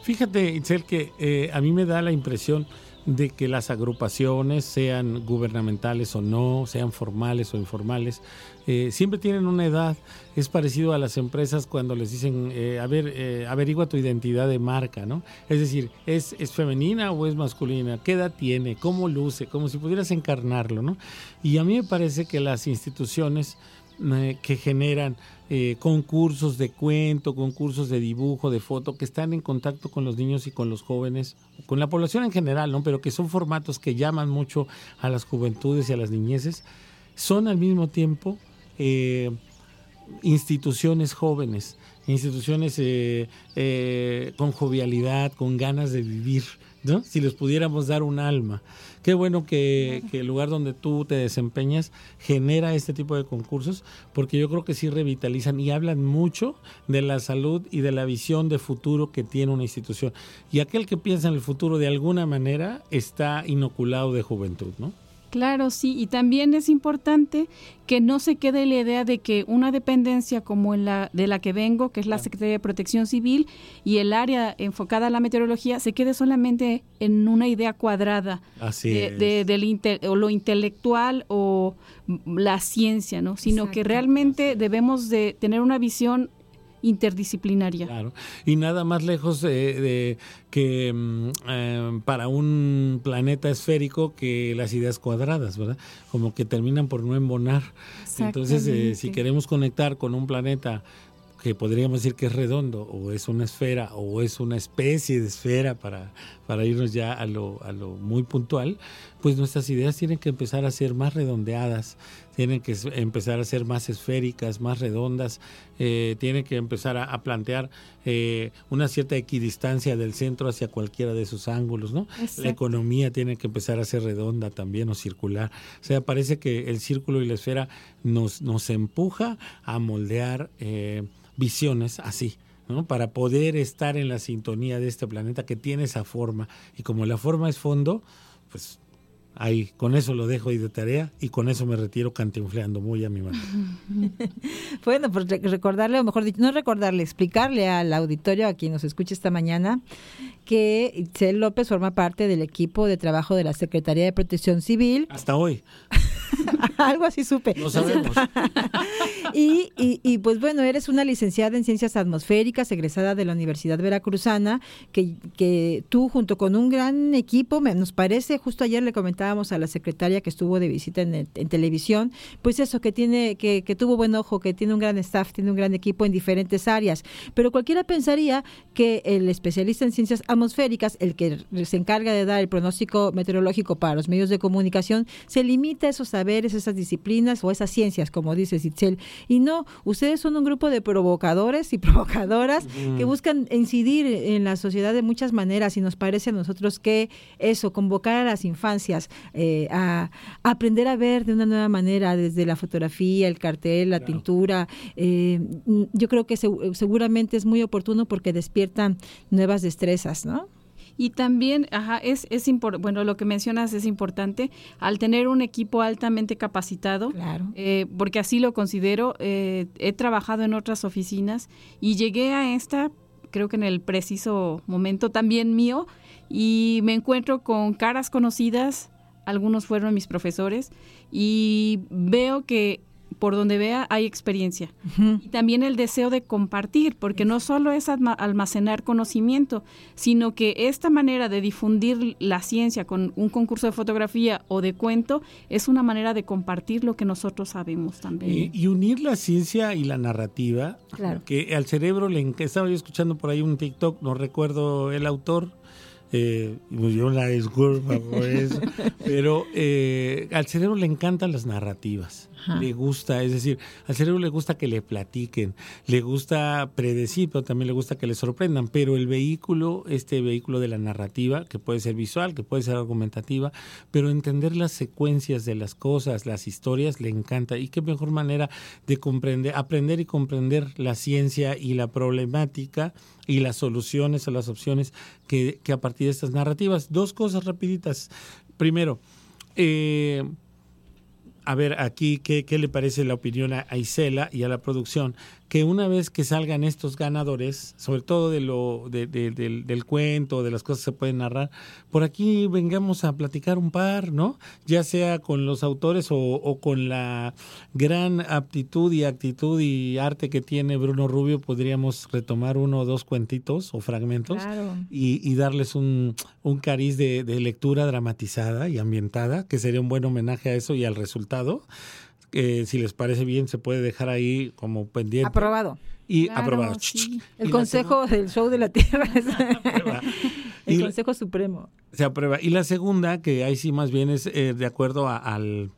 Fíjate, 0.03 0.55
Itzel, 0.55 0.85
que 0.85 1.13
eh, 1.19 1.51
a 1.53 1.61
mí 1.61 1.73
me 1.73 1.85
da 1.85 2.01
la 2.01 2.13
impresión 2.13 2.67
de 3.09 3.31
que 3.31 3.49
las 3.49 3.71
agrupaciones, 3.71 4.67
sean 4.67 5.25
gubernamentales 5.25 6.15
o 6.15 6.21
no, 6.21 6.67
sean 6.67 6.93
formales 6.93 7.55
o 7.55 7.57
informales, 7.57 8.21
eh, 8.67 8.91
siempre 8.93 9.19
tienen 9.19 9.47
una 9.47 9.65
edad. 9.65 9.97
Es 10.37 10.51
parecido 10.51 10.93
a 10.93 10.99
las 10.99 11.17
empresas 11.17 11.67
cuando 11.67 11.95
les 11.95 12.13
dicen, 12.13 12.51
eh, 12.53 12.79
a 12.79 12.87
ver, 12.87 13.11
eh, 13.17 13.47
averigua 13.49 13.89
tu 13.89 13.97
identidad 13.97 14.47
de 14.47 14.59
marca, 14.59 15.07
¿no? 15.07 15.23
Es 15.49 15.59
decir, 15.59 15.91
¿es, 16.05 16.37
¿es 16.39 16.53
femenina 16.53 17.11
o 17.11 17.27
es 17.27 17.35
masculina? 17.35 17.99
¿Qué 18.05 18.13
edad 18.13 18.35
tiene? 18.37 18.77
¿Cómo 18.77 19.09
luce? 19.09 19.47
Como 19.47 19.71
si 19.71 19.79
pudieras 19.79 20.11
encarnarlo, 20.11 20.83
¿no? 20.83 20.99
Y 21.43 21.57
a 21.57 21.65
mí 21.65 21.77
me 21.77 21.85
parece 21.85 22.27
que 22.27 22.41
las 22.41 22.67
instituciones 22.67 23.57
que 24.43 24.57
generan 24.57 25.17
eh, 25.51 25.77
concursos 25.79 26.59
de 26.59 26.69
cuento, 26.71 27.35
concursos 27.35 27.89
de 27.89 28.01
dibujo, 28.01 28.51
de 28.51 28.61
foto, 28.61 28.97
que 28.97 29.05
están 29.05 29.33
en 29.33 29.41
contacto 29.41 29.89
con 29.89 30.05
los 30.05 30.17
niños 30.17 30.47
y 30.47 30.51
con 30.51 30.71
los 30.71 30.83
jóvenes, 30.83 31.37
con 31.67 31.81
la 31.81 31.89
población 31.89 32.25
en 32.25 32.33
general, 32.33 32.71
¿no? 32.71 32.83
Pero 32.83 33.01
que 33.01 33.11
son 33.11 33.29
formatos 33.29 33.79
que 33.79 33.95
llaman 33.95 34.29
mucho 34.29 34.69
a 35.01 35.09
las 35.09 35.25
juventudes 35.25 35.89
y 35.89 35.95
a 35.95 35.97
las 35.97 36.11
niñeces, 36.11 36.65
son 37.15 37.49
al 37.49 37.57
mismo 37.57 37.89
tiempo 37.89 38.39
eh, 38.79 39.31
instituciones 40.23 41.15
jóvenes, 41.15 41.79
instituciones 42.07 42.77
eh, 42.79 44.33
con 44.37 44.53
jovialidad, 44.53 45.33
con 45.33 45.57
ganas 45.57 45.93
de 45.93 46.03
vivir, 46.03 46.45
¿no? 46.83 47.03
Si 47.03 47.21
les 47.21 47.35
pudiéramos 47.35 47.87
dar 47.87 48.03
un 48.03 48.19
alma. 48.19 48.63
Qué 49.03 49.15
bueno 49.15 49.47
que, 49.47 50.03
que 50.11 50.21
el 50.21 50.27
lugar 50.27 50.49
donde 50.49 50.75
tú 50.75 51.05
te 51.05 51.15
desempeñas 51.15 51.93
genera 52.19 52.75
este 52.75 52.93
tipo 52.93 53.17
de 53.17 53.25
concursos, 53.25 53.85
porque 54.13 54.39
yo 54.39 54.49
creo 54.49 54.65
que 54.65 54.75
sí 54.75 54.91
revitalizan 54.91 55.61
y 55.61 55.71
hablan 55.71 56.05
mucho 56.05 56.57
de 56.89 57.03
la 57.03 57.21
salud 57.21 57.63
y 57.71 57.81
de 57.81 57.93
la 57.93 58.05
visión 58.05 58.49
de 58.49 58.59
futuro 58.59 59.13
que 59.13 59.25
tiene 59.25 59.53
una 59.53 59.63
institución. 59.63 60.13
Y 60.53 60.61
aquel 60.61 60.87
que 60.87 60.97
piensa 60.97 61.29
en 61.29 61.35
el 61.35 61.41
futuro 61.41 61.79
de 61.79 61.87
alguna 61.87 62.27
manera 62.27 62.83
está 62.91 63.45
inoculado 63.47 64.13
de 64.13 64.23
juventud, 64.23 64.73
¿no? 64.79 64.93
Claro, 65.31 65.71
sí, 65.71 65.95
y 65.99 66.07
también 66.07 66.55
es 66.55 66.69
importante 66.69 67.49
que 67.87 68.01
no 68.01 68.19
se 68.19 68.37
quede 68.37 68.65
la 68.67 68.77
idea 68.81 69.05
de 69.05 69.19
que 69.19 69.45
una 69.47 69.71
dependencia 69.73 70.41
como 70.43 70.75
en 70.75 70.85
la 70.85 71.11
de 71.13 71.27
la 71.27 71.39
que 71.39 71.53
vengo, 71.53 71.91
que 71.91 72.01
es 72.01 72.07
la 72.07 72.19
Secretaría 72.19 72.53
de 72.53 72.59
Protección 72.61 73.07
Civil 73.07 73.47
y 73.85 73.99
el 73.99 74.13
área 74.13 74.55
enfocada 74.59 75.07
a 75.07 75.11
la 75.11 75.21
meteorología, 75.21 75.81
se 75.81 75.93
quede 75.93 76.15
solamente 76.15 76.83
en 77.01 77.29
una 77.29 77.47
idea 77.49 77.73
cuadrada 77.73 78.41
Así 78.61 78.91
de, 78.91 79.11
de- 79.11 79.45
del 79.45 79.65
inte- 79.65 80.01
o 80.07 80.17
lo 80.17 80.31
intelectual 80.31 81.25
o 81.29 81.75
la 82.27 82.59
ciencia, 82.61 83.21
¿no? 83.23 83.37
Sino 83.37 83.71
que 83.71 83.85
realmente 83.85 84.57
debemos 84.57 85.09
de 85.09 85.37
tener 85.39 85.61
una 85.61 85.79
visión 85.79 86.31
interdisciplinaria. 86.83 87.87
Claro. 87.87 88.13
Y 88.45 88.57
nada 88.57 88.85
más 88.85 89.03
lejos 89.03 89.41
de, 89.41 89.81
de 89.81 90.19
que 90.51 90.93
mm, 90.93 91.31
eh, 91.49 92.01
para 92.05 92.29
un 92.29 93.01
planeta 93.03 93.51
esférico 93.51 94.15
que 94.15 94.55
las 94.57 94.73
ideas 94.73 94.99
cuadradas, 94.99 95.59
¿verdad? 95.59 95.79
Como 96.11 96.35
que 96.35 96.45
terminan 96.45 96.89
por 96.89 97.03
no 97.03 97.17
embonar. 97.17 97.63
Entonces, 98.19 98.67
eh, 98.67 98.95
si 98.95 99.11
queremos 99.11 99.47
conectar 99.47 99.99
con 99.99 100.15
un 100.15 100.27
planeta 100.27 100.83
que 101.43 101.55
podríamos 101.55 102.03
decir 102.03 102.15
que 102.15 102.27
es 102.27 102.33
redondo 102.33 102.83
o 102.83 103.13
es 103.13 103.29
una 103.29 103.45
esfera 103.45 103.95
o 103.95 104.23
es 104.23 104.41
una 104.41 104.57
especie 104.57 105.21
de 105.21 105.29
esfera 105.29 105.75
para, 105.79 106.13
para 106.47 106.65
irnos 106.65 106.93
ya 106.93 107.13
a 107.13 107.27
lo, 107.27 107.63
a 107.63 107.73
lo 107.73 107.91
muy 107.91 108.25
puntual, 108.25 108.79
pues 109.21 109.37
nuestras 109.37 109.71
ideas 109.71 109.97
tienen 109.97 110.19
que 110.19 110.29
empezar 110.29 110.65
a 110.65 110.71
ser 110.71 110.95
más 110.95 111.15
redondeadas, 111.15 111.97
tienen 112.39 112.61
que 112.61 112.77
empezar 112.95 113.41
a 113.41 113.45
ser 113.45 113.65
más 113.65 113.89
esféricas, 113.89 114.61
más 114.61 114.79
redondas, 114.79 115.41
eh, 115.81 116.15
tienen 116.21 116.45
que 116.45 116.55
empezar 116.55 116.97
a, 116.97 117.03
a 117.03 117.25
plantear 117.25 117.69
eh, 118.05 118.53
una 118.71 118.87
cierta 118.87 119.17
equidistancia 119.17 119.97
del 119.97 120.15
centro 120.15 120.49
hacia 120.49 120.69
cualquiera 120.69 121.15
de 121.15 121.27
sus 121.27 121.49
ángulos, 121.49 121.93
¿no? 121.93 122.07
La 122.37 122.49
economía 122.49 123.11
tiene 123.11 123.35
que 123.35 123.49
empezar 123.49 123.81
a 123.81 123.85
ser 123.85 124.05
redonda 124.05 124.51
también 124.51 124.89
o 124.89 124.95
circular. 124.95 125.51
O 125.81 125.85
sea, 125.85 126.01
parece 126.01 126.39
que 126.39 126.71
el 126.71 126.79
círculo 126.79 127.21
y 127.23 127.27
la 127.27 127.35
esfera 127.35 127.69
nos, 128.05 128.41
nos 128.41 128.71
empuja 128.71 129.37
a 129.65 129.81
moldear 129.81 130.49
eh, 130.61 131.03
visiones 131.37 131.99
así. 131.99 132.37
¿no? 132.69 132.87
Para 132.87 133.11
poder 133.11 133.57
estar 133.57 133.97
en 133.97 134.07
la 134.07 134.21
sintonía 134.21 134.79
de 134.79 134.87
este 134.87 135.09
planeta 135.09 135.45
que 135.45 135.57
tiene 135.57 135.83
esa 135.83 136.05
forma. 136.05 136.49
Y 136.77 136.85
como 136.85 137.05
la 137.05 137.19
forma 137.19 137.49
es 137.49 137.59
fondo, 137.59 138.05
pues 138.53 138.79
ahí, 139.39 139.71
con 139.77 139.95
eso 139.95 140.13
lo 140.15 140.27
dejo 140.27 140.51
ahí 140.51 140.59
de 140.59 140.69
tarea 140.69 141.11
y 141.21 141.29
con 141.31 141.49
eso 141.49 141.65
me 141.65 141.77
retiro 141.77 142.13
cantinfleando 142.13 142.81
muy 142.81 143.05
a 143.05 143.11
mi 143.11 143.23
manera. 143.23 143.43
Bueno, 144.85 145.11
pues 145.11 145.29
re- 145.29 145.39
recordarle, 145.43 145.99
o 146.01 146.05
mejor 146.05 146.25
dicho, 146.25 146.41
no 146.41 146.51
recordarle, 146.53 147.03
explicarle 147.03 147.69
al 147.69 147.93
auditorio, 147.93 148.47
a 148.49 148.55
quien 148.55 148.73
nos 148.73 148.85
escuche 148.85 149.13
esta 149.15 149.31
mañana, 149.31 149.81
que 150.45 150.93
Itzel 150.95 151.41
López 151.41 151.69
forma 151.69 151.91
parte 151.95 152.27
del 152.29 152.43
equipo 152.43 152.87
de 152.87 152.97
trabajo 152.97 153.35
de 153.35 153.45
la 153.45 153.53
Secretaría 153.53 154.05
de 154.05 154.13
Protección 154.13 154.63
Civil. 154.63 155.07
Hasta 155.11 155.37
hoy. 155.37 155.63
Algo 156.77 157.05
así 157.05 157.25
supe. 157.25 157.55
No 157.57 157.71
sabemos. 157.71 158.15
y, 159.35 159.71
y, 159.77 160.01
y, 160.03 160.19
pues 160.19 160.41
bueno, 160.41 160.63
eres 160.63 160.89
una 160.89 161.05
licenciada 161.05 161.57
en 161.57 161.65
Ciencias 161.65 161.97
Atmosféricas, 161.97 162.71
egresada 162.73 163.15
de 163.15 163.25
la 163.25 163.33
Universidad 163.33 163.79
Veracruzana, 163.79 164.61
que, 164.93 165.17
que 165.37 165.85
tú 165.89 166.09
junto 166.09 166.37
con 166.39 166.57
un 166.57 166.69
gran 166.69 167.15
equipo, 167.15 167.61
me- 167.61 167.75
nos 167.75 167.93
parece, 167.93 168.39
justo 168.39 168.65
ayer 168.65 168.83
le 168.83 168.93
comentábamos 168.93 169.53
a 169.53 169.59
la 169.59 169.67
secretaria 169.67 170.21
que 170.21 170.31
estuvo 170.31 170.59
de 170.61 170.69
visita 170.69 171.03
en, 171.03 171.15
el- 171.15 171.29
en 171.35 171.49
televisión, 171.49 172.13
pues 172.43 172.61
eso, 172.61 172.81
que 172.81 172.93
tiene, 172.93 173.37
que, 173.37 173.63
que 173.63 173.77
tuvo 173.77 173.97
buen 173.97 174.15
ojo, 174.15 174.41
que 174.41 174.55
tiene 174.55 174.75
un 174.75 174.81
gran 174.81 174.99
staff, 174.99 175.33
tiene 175.33 175.51
un 175.51 175.57
gran 175.57 175.75
equipo 175.75 176.05
en 176.05 176.13
diferentes 176.13 176.69
áreas. 176.69 177.03
Pero 177.35 177.51
cualquiera 177.51 177.85
pensaría 177.85 178.45
que 178.75 179.03
el 179.05 179.29
especialista 179.29 179.85
en 179.85 179.93
ciencias 179.93 180.23
atmosféricas, 180.27 180.97
el 181.01 181.15
que 181.15 181.39
se 181.65 181.77
encarga 181.77 182.13
de 182.13 182.25
dar 182.25 182.41
el 182.41 182.49
pronóstico 182.49 183.13
meteorológico 183.15 183.77
para 183.77 183.95
los 183.95 184.09
medios 184.09 184.29
de 184.31 184.39
comunicación, 184.39 185.07
se 185.27 185.45
limita 185.45 185.87
a 185.87 185.91
esos 185.91 186.15
saberes, 186.19 186.53
esas 186.55 186.75
disciplinas 186.75 187.45
o 187.45 187.51
esas 187.51 187.71
ciencias, 187.71 188.11
como 188.11 188.35
dice 188.35 188.59
Sitzel. 188.59 188.99
Y 189.29 189.39
no, 189.41 189.65
ustedes 189.85 190.21
son 190.21 190.37
un 190.37 190.45
grupo 190.45 190.69
de 190.71 190.81
provocadores 190.81 191.73
y 191.73 191.79
provocadoras 191.79 192.67
que 192.97 193.05
buscan 193.05 193.47
incidir 193.51 194.07
en 194.07 194.45
la 194.45 194.57
sociedad 194.57 194.93
de 194.93 195.03
muchas 195.03 195.33
maneras 195.33 195.77
y 195.77 195.81
nos 195.81 195.95
parece 195.97 196.31
a 196.31 196.33
nosotros 196.33 196.79
que 196.79 197.09
eso, 197.39 197.73
convocar 197.73 198.17
a 198.17 198.25
las 198.25 198.45
infancias 198.45 199.09
eh, 199.35 199.69
a, 199.71 200.11
a 200.43 200.51
aprender 200.51 200.89
a 200.89 200.97
ver 200.97 201.25
de 201.25 201.33
una 201.35 201.47
nueva 201.47 201.69
manera, 201.69 202.17
desde 202.17 202.45
la 202.47 202.57
fotografía, 202.57 203.29
el 203.29 203.39
cartel, 203.39 203.91
la 203.91 203.99
pintura, 204.07 204.69
eh, 204.97 205.41
yo 205.93 206.09
creo 206.09 206.27
que 206.27 206.35
seg- 206.35 206.75
seguramente 206.75 207.37
es 207.37 207.45
muy 207.47 207.63
oportuno 207.63 208.07
porque 208.07 208.33
despiertan 208.33 208.97
nuevas 209.31 209.63
destrezas, 209.63 210.27
¿no? 210.27 210.49
Y 210.99 211.11
también, 211.11 211.67
ajá, 211.71 211.97
es, 211.99 212.27
es 212.29 212.49
impor- 212.49 212.79
bueno, 212.79 213.05
lo 213.05 213.17
que 213.17 213.25
mencionas 213.25 213.73
es 213.73 213.87
importante, 213.87 214.51
al 214.81 214.99
tener 214.99 215.29
un 215.29 215.41
equipo 215.41 215.81
altamente 215.81 216.37
capacitado, 216.37 217.13
eh, 217.55 217.87
porque 217.97 218.19
así 218.19 218.41
lo 218.41 218.53
considero, 218.53 219.15
eh, 219.21 219.67
he 219.79 219.93
trabajado 219.93 220.43
en 220.43 220.53
otras 220.55 220.85
oficinas 220.85 221.49
y 221.81 221.95
llegué 221.95 222.35
a 222.35 222.53
esta, 222.55 222.91
creo 223.31 223.49
que 223.49 223.57
en 223.57 223.63
el 223.63 223.81
preciso 223.81 224.61
momento 224.67 225.11
también 225.11 225.55
mío, 225.55 225.87
y 226.29 226.81
me 226.83 226.95
encuentro 226.95 227.43
con 227.45 227.75
caras 227.75 228.11
conocidas, 228.11 228.91
algunos 229.25 229.67
fueron 229.67 229.95
mis 229.95 230.09
profesores, 230.09 230.73
y 231.13 231.81
veo 231.91 232.45
que 232.45 232.81
por 233.19 233.35
donde 233.35 233.59
vea 233.59 233.87
hay 233.91 234.05
experiencia. 234.07 234.71
Y 234.99 235.29
también 235.29 235.63
el 235.63 235.77
deseo 235.77 236.11
de 236.11 236.23
compartir, 236.23 236.97
porque 236.97 237.25
no 237.25 237.41
solo 237.41 237.73
es 237.73 237.89
alma- 237.89 238.13
almacenar 238.13 238.83
conocimiento, 238.85 239.65
sino 239.95 240.35
que 240.35 240.55
esta 240.57 240.91
manera 240.91 241.29
de 241.29 241.41
difundir 241.41 242.17
la 242.21 242.43
ciencia 242.43 242.85
con 242.85 243.13
un 243.17 243.29
concurso 243.29 243.67
de 243.67 243.73
fotografía 243.73 244.43
o 244.49 244.61
de 244.61 244.75
cuento 244.75 245.23
es 245.49 245.69
una 245.69 245.83
manera 245.83 246.15
de 246.15 246.23
compartir 246.25 246.85
lo 246.85 246.97
que 246.97 247.05
nosotros 247.05 247.49
sabemos 247.51 248.01
también. 248.01 248.51
Y, 248.53 248.59
y 248.63 248.67
unir 248.67 249.01
la 249.01 249.17
ciencia 249.17 249.75
y 249.75 249.85
la 249.85 249.99
narrativa, 249.99 250.79
Claro. 250.91 251.23
que 251.25 251.55
al 251.57 251.67
cerebro 251.67 252.09
le 252.09 252.35
estaba 252.39 252.69
yo 252.69 252.75
escuchando 252.75 253.17
por 253.17 253.31
ahí 253.31 253.43
un 253.43 253.57
TikTok, 253.57 254.01
no 254.03 254.15
recuerdo 254.15 254.93
el 254.93 255.07
autor, 255.07 255.51
eh, 256.13 256.57
pues 256.75 256.95
yo 256.95 257.11
la 257.11 257.27
disculpa 257.27 257.99
por 257.99 258.25
eso, 258.25 258.61
pero 259.05 259.45
eh, 259.55 260.29
al 260.33 260.47
cerebro 260.47 260.75
le 260.77 260.87
encantan 260.87 261.33
las 261.33 261.45
narrativas, 261.45 262.28
Le 262.61 262.73
gusta, 262.73 263.23
es 263.23 263.33
decir, 263.33 263.59
al 263.87 263.95
cerebro 263.95 264.19
le 264.19 264.29
gusta 264.29 264.57
que 264.57 264.69
le 264.69 264.83
platiquen, 264.83 265.55
le 265.87 266.01
gusta 266.01 266.71
predecir, 266.75 267.29
pero 267.31 267.45
también 267.45 267.67
le 267.67 267.73
gusta 267.73 267.99
que 267.99 268.07
le 268.07 268.15
sorprendan, 268.15 268.69
pero 268.69 268.97
el 268.97 269.07
vehículo, 269.07 269.85
este 269.89 270.21
vehículo 270.21 270.61
de 270.61 270.69
la 270.69 270.79
narrativa, 270.79 271.45
que 271.45 271.59
puede 271.59 271.81
ser 271.81 271.95
visual, 271.95 272.35
que 272.35 272.43
puede 272.43 272.63
ser 272.63 272.77
argumentativa, 272.77 273.53
pero 273.91 274.11
entender 274.11 274.57
las 274.57 274.73
secuencias 274.73 275.45
de 275.45 275.55
las 275.55 275.75
cosas, 275.75 276.27
las 276.27 276.47
historias, 276.47 277.01
le 277.01 277.09
encanta. 277.09 277.59
Y 277.59 277.69
qué 277.69 277.83
mejor 277.83 278.11
manera 278.11 278.51
de 278.87 278.97
comprender, 278.99 279.55
aprender 279.57 280.01
y 280.01 280.05
comprender 280.05 280.79
la 280.79 280.95
ciencia 280.95 281.57
y 281.57 281.75
la 281.75 281.89
problemática 281.89 282.95
y 283.27 283.41
las 283.41 283.57
soluciones 283.57 284.29
a 284.29 284.31
las 284.31 284.49
opciones 284.49 284.93
que, 285.27 285.61
que 285.63 285.73
a 285.73 285.81
partir 285.81 286.07
de 286.07 286.13
estas 286.13 286.31
narrativas. 286.31 286.91
Dos 286.91 287.13
cosas 287.13 287.45
rapiditas. 287.45 288.11
Primero, 288.57 289.01
eh, 289.57 290.25
a 291.49 291.55
ver, 291.55 291.81
aquí, 291.81 292.19
¿qué, 292.19 292.45
qué 292.45 292.59
le 292.59 292.69
parece 292.69 293.07
la 293.07 293.15
opinión 293.15 293.55
a, 293.55 293.67
Isela 293.75 294.29
y 294.31 294.43
a 294.43 294.49
la 294.49 294.59
producción? 294.59 295.17
Que 295.49 295.65
una 295.65 295.89
vez 295.89 296.11
que 296.11 296.25
salgan 296.25 296.63
estos 296.63 296.97
ganadores, 296.97 297.75
sobre 297.79 298.03
todo 298.03 298.31
de 298.31 298.41
lo 298.41 298.89
de- 298.91 299.07
de- 299.07 299.31
del, 299.31 299.67
del 299.67 299.85
cuento, 299.85 300.43
de 300.43 300.51
las 300.51 300.63
cosas 300.63 300.81
que 300.81 300.85
se 300.91 300.93
pueden 300.93 301.19
narrar, 301.19 301.51
por 301.91 302.03
aquí 302.03 302.47
vengamos 302.47 303.05
a 303.05 303.15
platicar 303.17 303.57
un 303.59 303.71
par, 303.71 304.13
¿no? 304.13 304.39
Ya 304.67 304.85
sea 304.85 305.19
con 305.19 305.47
los 305.47 305.63
autores 305.63 306.11
o, 306.11 306.17
o 306.19 306.61
con 306.61 306.89
la 306.89 307.35
gran 307.75 308.21
aptitud 308.21 308.93
y 308.93 309.05
actitud 309.05 309.61
y 309.61 309.99
arte 309.99 310.29
que 310.29 310.41
tiene 310.41 310.77
Bruno 310.77 311.09
Rubio, 311.09 311.41
podríamos 311.41 312.09
retomar 312.13 312.57
uno 312.59 312.81
o 312.81 312.85
dos 312.85 313.05
cuentitos 313.05 313.73
o 313.75 313.81
fragmentos 313.81 314.43
Claro. 314.43 314.77
y, 314.91 315.21
y 315.29 315.35
darles 315.35 315.75
un, 315.75 316.15
un 316.43 316.59
cariz 316.59 316.97
de, 316.99 317.25
de 317.25 317.41
lectura 317.41 317.87
dramatizada 317.87 318.69
y 318.69 318.79
ambientada, 318.79 319.47
que 319.49 319.59
sería 319.59 319.81
un 319.81 319.89
buen 319.89 320.05
homenaje 320.05 320.51
a 320.51 320.55
eso 320.55 320.75
y 320.75 320.85
al 320.85 320.95
resultado. 320.95 321.63
Que 322.31 322.67
si 322.67 322.79
les 322.79 322.93
parece 322.93 323.25
bien, 323.25 323.49
se 323.49 323.59
puede 323.59 323.81
dejar 323.83 324.09
ahí 324.09 324.53
como 324.57 324.87
pendiente. 324.89 325.29
Aprobado. 325.29 325.79
Y 326.07 326.27
Claro, 326.27 326.43
aprobado. 326.43 326.77
sí. 326.81 327.21
El 327.39 327.51
consejo 327.51 328.07
del 328.07 328.31
show 328.31 328.49
de 328.49 328.59
la 328.59 328.69
Tierra. 328.71 329.05
es- 329.15 329.27
el 330.67 330.81
consejo 330.83 331.15
supremo. 331.15 331.69
Se 331.93 332.05
aprueba. 332.05 332.39
Y 332.41 332.51
la 332.51 332.65
segunda, 332.65 333.21
que 333.23 333.45
ahí 333.45 333.57
sí 333.57 333.73
más 333.73 333.91
bien 333.91 334.11
es 334.11 334.27
eh, 334.27 334.55
de 334.55 334.67
acuerdo 334.67 335.09
a- 335.09 335.17
al, 335.17 335.71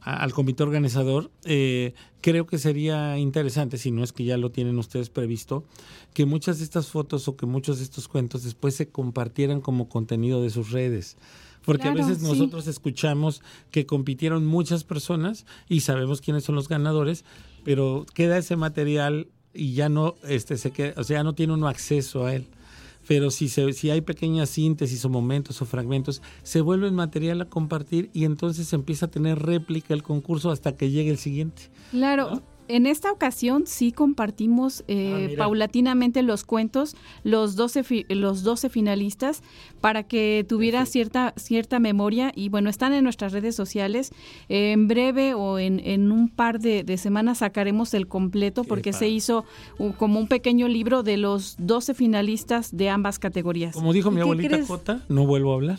a- 0.00 0.22
al 0.22 0.32
comité 0.32 0.62
organizador, 0.62 1.30
eh, 1.44 1.94
creo 2.20 2.46
que 2.46 2.58
sería 2.58 3.18
interesante, 3.18 3.78
si 3.78 3.90
no 3.90 4.02
es 4.04 4.12
que 4.12 4.24
ya 4.24 4.36
lo 4.36 4.50
tienen 4.50 4.78
ustedes 4.78 5.10
previsto, 5.10 5.64
que 6.14 6.26
muchas 6.26 6.58
de 6.58 6.64
estas 6.64 6.88
fotos 6.88 7.28
o 7.28 7.36
que 7.36 7.46
muchos 7.46 7.78
de 7.78 7.84
estos 7.84 8.08
cuentos 8.08 8.42
después 8.44 8.74
se 8.74 8.88
compartieran 8.88 9.60
como 9.60 9.88
contenido 9.88 10.42
de 10.42 10.50
sus 10.50 10.70
redes. 10.72 11.16
Porque 11.68 11.82
Claro, 11.82 12.02
a 12.02 12.06
veces 12.06 12.22
sí. 12.22 12.26
nosotros 12.26 12.66
escuchamos 12.66 13.42
que 13.70 13.84
compitieron 13.84 14.46
muchas 14.46 14.84
personas 14.84 15.44
y 15.68 15.80
sabemos 15.80 16.22
quiénes 16.22 16.44
son 16.44 16.54
los 16.54 16.66
ganadores, 16.66 17.26
pero 17.62 18.06
queda 18.14 18.38
ese 18.38 18.56
material 18.56 19.28
y 19.52 19.74
ya 19.74 19.90
no, 19.90 20.14
este, 20.26 20.56
se 20.56 20.70
queda, 20.70 20.94
o 20.96 21.04
sea, 21.04 21.18
ya 21.18 21.24
no 21.24 21.34
tiene 21.34 21.52
uno 21.52 21.68
acceso 21.68 22.24
a 22.24 22.34
él 22.34 22.46
pero 23.06 23.30
si, 23.30 23.48
se, 23.48 23.72
si 23.72 23.90
hay 23.90 24.02
pequeñas 24.02 24.50
síntesis 24.50 25.02
o 25.04 25.08
momentos 25.08 25.62
o 25.62 25.64
fragmentos, 25.64 26.20
se 26.42 26.60
vuelve 26.60 26.90
material 26.90 27.40
a 27.40 27.46
compartir 27.46 28.10
y 28.12 28.24
entonces 28.24 28.70
empieza 28.74 29.06
a 29.06 29.10
tener 29.10 29.38
réplica 29.38 29.94
el 29.94 30.02
concurso 30.02 30.50
hasta 30.50 30.76
que 30.76 30.90
llegue 30.90 31.10
el 31.10 31.18
siguiente. 31.18 31.70
Claro. 31.90 32.42
En 32.68 32.86
esta 32.86 33.10
ocasión 33.10 33.64
sí 33.66 33.92
compartimos 33.92 34.84
eh, 34.88 35.12
Ah, 35.14 35.18
mira. 35.28 35.38
paulatinamente 35.44 36.22
los 36.22 36.44
cuentos, 36.44 36.96
los 37.24 37.56
12, 37.56 37.82
fi- 37.84 38.06
los 38.08 38.42
12 38.42 38.68
finalistas, 38.68 39.42
para 39.80 40.02
que 40.02 40.44
tuviera 40.48 40.84
cierta, 40.86 41.32
cierta 41.36 41.78
memoria. 41.80 42.32
Y 42.34 42.48
bueno, 42.48 42.68
están 42.70 42.92
en 42.92 43.04
nuestras 43.04 43.32
redes 43.32 43.54
sociales. 43.56 44.12
Eh, 44.48 44.72
en 44.72 44.86
breve 44.88 45.34
o 45.34 45.58
en, 45.58 45.80
en 45.80 46.12
un 46.12 46.28
par 46.28 46.60
de, 46.60 46.82
de 46.84 46.96
semanas 46.98 47.38
sacaremos 47.38 47.94
el 47.94 48.06
completo 48.06 48.64
porque 48.64 48.92
se 48.92 49.08
hizo 49.08 49.44
un- 49.78 49.92
como 49.92 50.18
un 50.20 50.28
pequeño 50.28 50.68
libro 50.68 51.02
de 51.02 51.16
los 51.16 51.56
12 51.58 51.94
finalistas 51.94 52.76
de 52.76 52.88
ambas 52.90 53.18
categorías. 53.18 53.74
Como 53.74 53.92
dijo 53.92 54.10
mi 54.10 54.16
qué 54.16 54.22
abuelita 54.22 54.48
crees? 54.56 54.66
Cota, 54.68 55.02
no 55.08 55.26
vuelvo 55.26 55.52
a 55.52 55.54
hablar. 55.54 55.78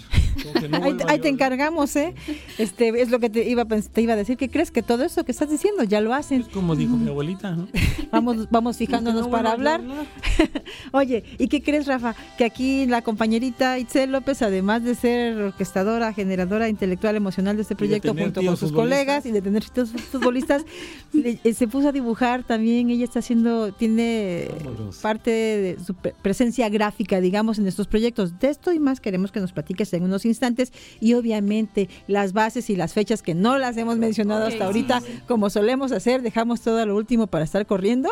No 0.70 0.78
Ahí, 0.78 0.82
vuelvo 0.84 1.08
a 1.08 1.12
ahí 1.12 1.20
te 1.20 1.28
encargamos, 1.30 1.96
¿eh? 1.96 2.16
Este, 2.58 2.90
es 3.02 3.10
lo 3.12 3.20
que 3.20 3.30
te 3.30 3.48
iba, 3.50 3.66
te 3.66 4.02
iba 4.02 4.14
a 4.14 4.16
decir, 4.16 4.38
que 4.38 4.50
crees 4.50 4.72
que 4.72 4.82
todo 4.82 5.04
eso 5.04 5.24
que 5.26 5.32
estás 5.32 5.50
diciendo 5.50 5.84
ya 5.84 6.02
lo 6.02 6.14
hacen. 6.14 6.44
Como 6.54 6.76
dijo 6.80 6.98
mi 6.98 7.08
abuelita, 7.10 7.52
¿no? 7.56 7.68
Vamos, 8.12 8.50
vamos 8.50 8.76
fijándonos 8.78 9.22
no 9.26 9.30
para 9.30 9.52
hablar. 9.52 9.82
Oye, 10.92 11.24
¿y 11.38 11.48
qué 11.48 11.62
crees, 11.62 11.86
Rafa? 11.86 12.16
Que 12.38 12.46
aquí 12.46 12.86
la 12.88 13.02
compañerita 13.04 13.78
Itzel 13.78 14.12
López, 14.12 14.42
además 14.42 14.84
de 14.84 14.96
ser 14.96 15.38
orquestadora, 15.38 16.12
generadora 16.14 16.70
intelectual, 16.70 17.16
emocional 17.16 17.56
de 17.56 17.62
este 17.64 17.76
proyecto, 17.76 18.16
junto 18.16 18.42
con 18.44 18.58
sus 18.58 18.72
colegas 18.72 19.26
y 19.26 19.32
de 19.32 19.42
tener 19.42 19.64
tíos 19.70 19.92
futbolistas, 20.12 20.66
le- 21.14 21.40
eh, 21.44 21.54
se 21.54 21.68
puso 21.68 21.90
a 21.90 21.92
dibujar 21.92 22.44
también. 22.44 22.90
Ella 22.90 23.04
está 23.04 23.20
haciendo, 23.20 23.72
tiene 23.74 24.50
Vámonos. 24.64 24.98
parte 24.98 25.30
de 25.32 25.78
su 25.86 25.94
pre- 25.94 26.16
presencia 26.22 26.68
gráfica, 26.70 27.22
digamos, 27.22 27.60
en 27.60 27.68
estos 27.68 27.88
proyectos. 27.88 28.40
De 28.40 28.50
esto 28.50 28.72
y 28.74 28.80
más 28.80 29.00
queremos 29.02 29.32
que 29.32 29.40
nos 29.40 29.52
platiques 29.54 29.94
en 29.94 30.04
unos 30.04 30.26
instantes 30.26 30.72
y 31.00 31.14
obviamente 31.14 31.90
las 32.08 32.34
bases 32.34 32.70
y 32.70 32.76
las 32.76 32.94
fechas 32.94 33.22
que 33.22 33.36
no 33.36 33.58
las 33.58 33.78
hemos 33.78 33.98
mencionado 33.98 34.44
hasta 34.46 34.58
sí, 34.58 34.64
ahorita, 34.64 35.02
como 35.28 35.50
solemos 35.50 35.92
hacer, 35.92 36.22
dejamos 36.22 36.62
todo 36.62 36.69
a 36.78 36.86
lo 36.86 36.96
último 36.96 37.28
para 37.28 37.44
estar 37.46 37.66
corriendo. 37.66 38.10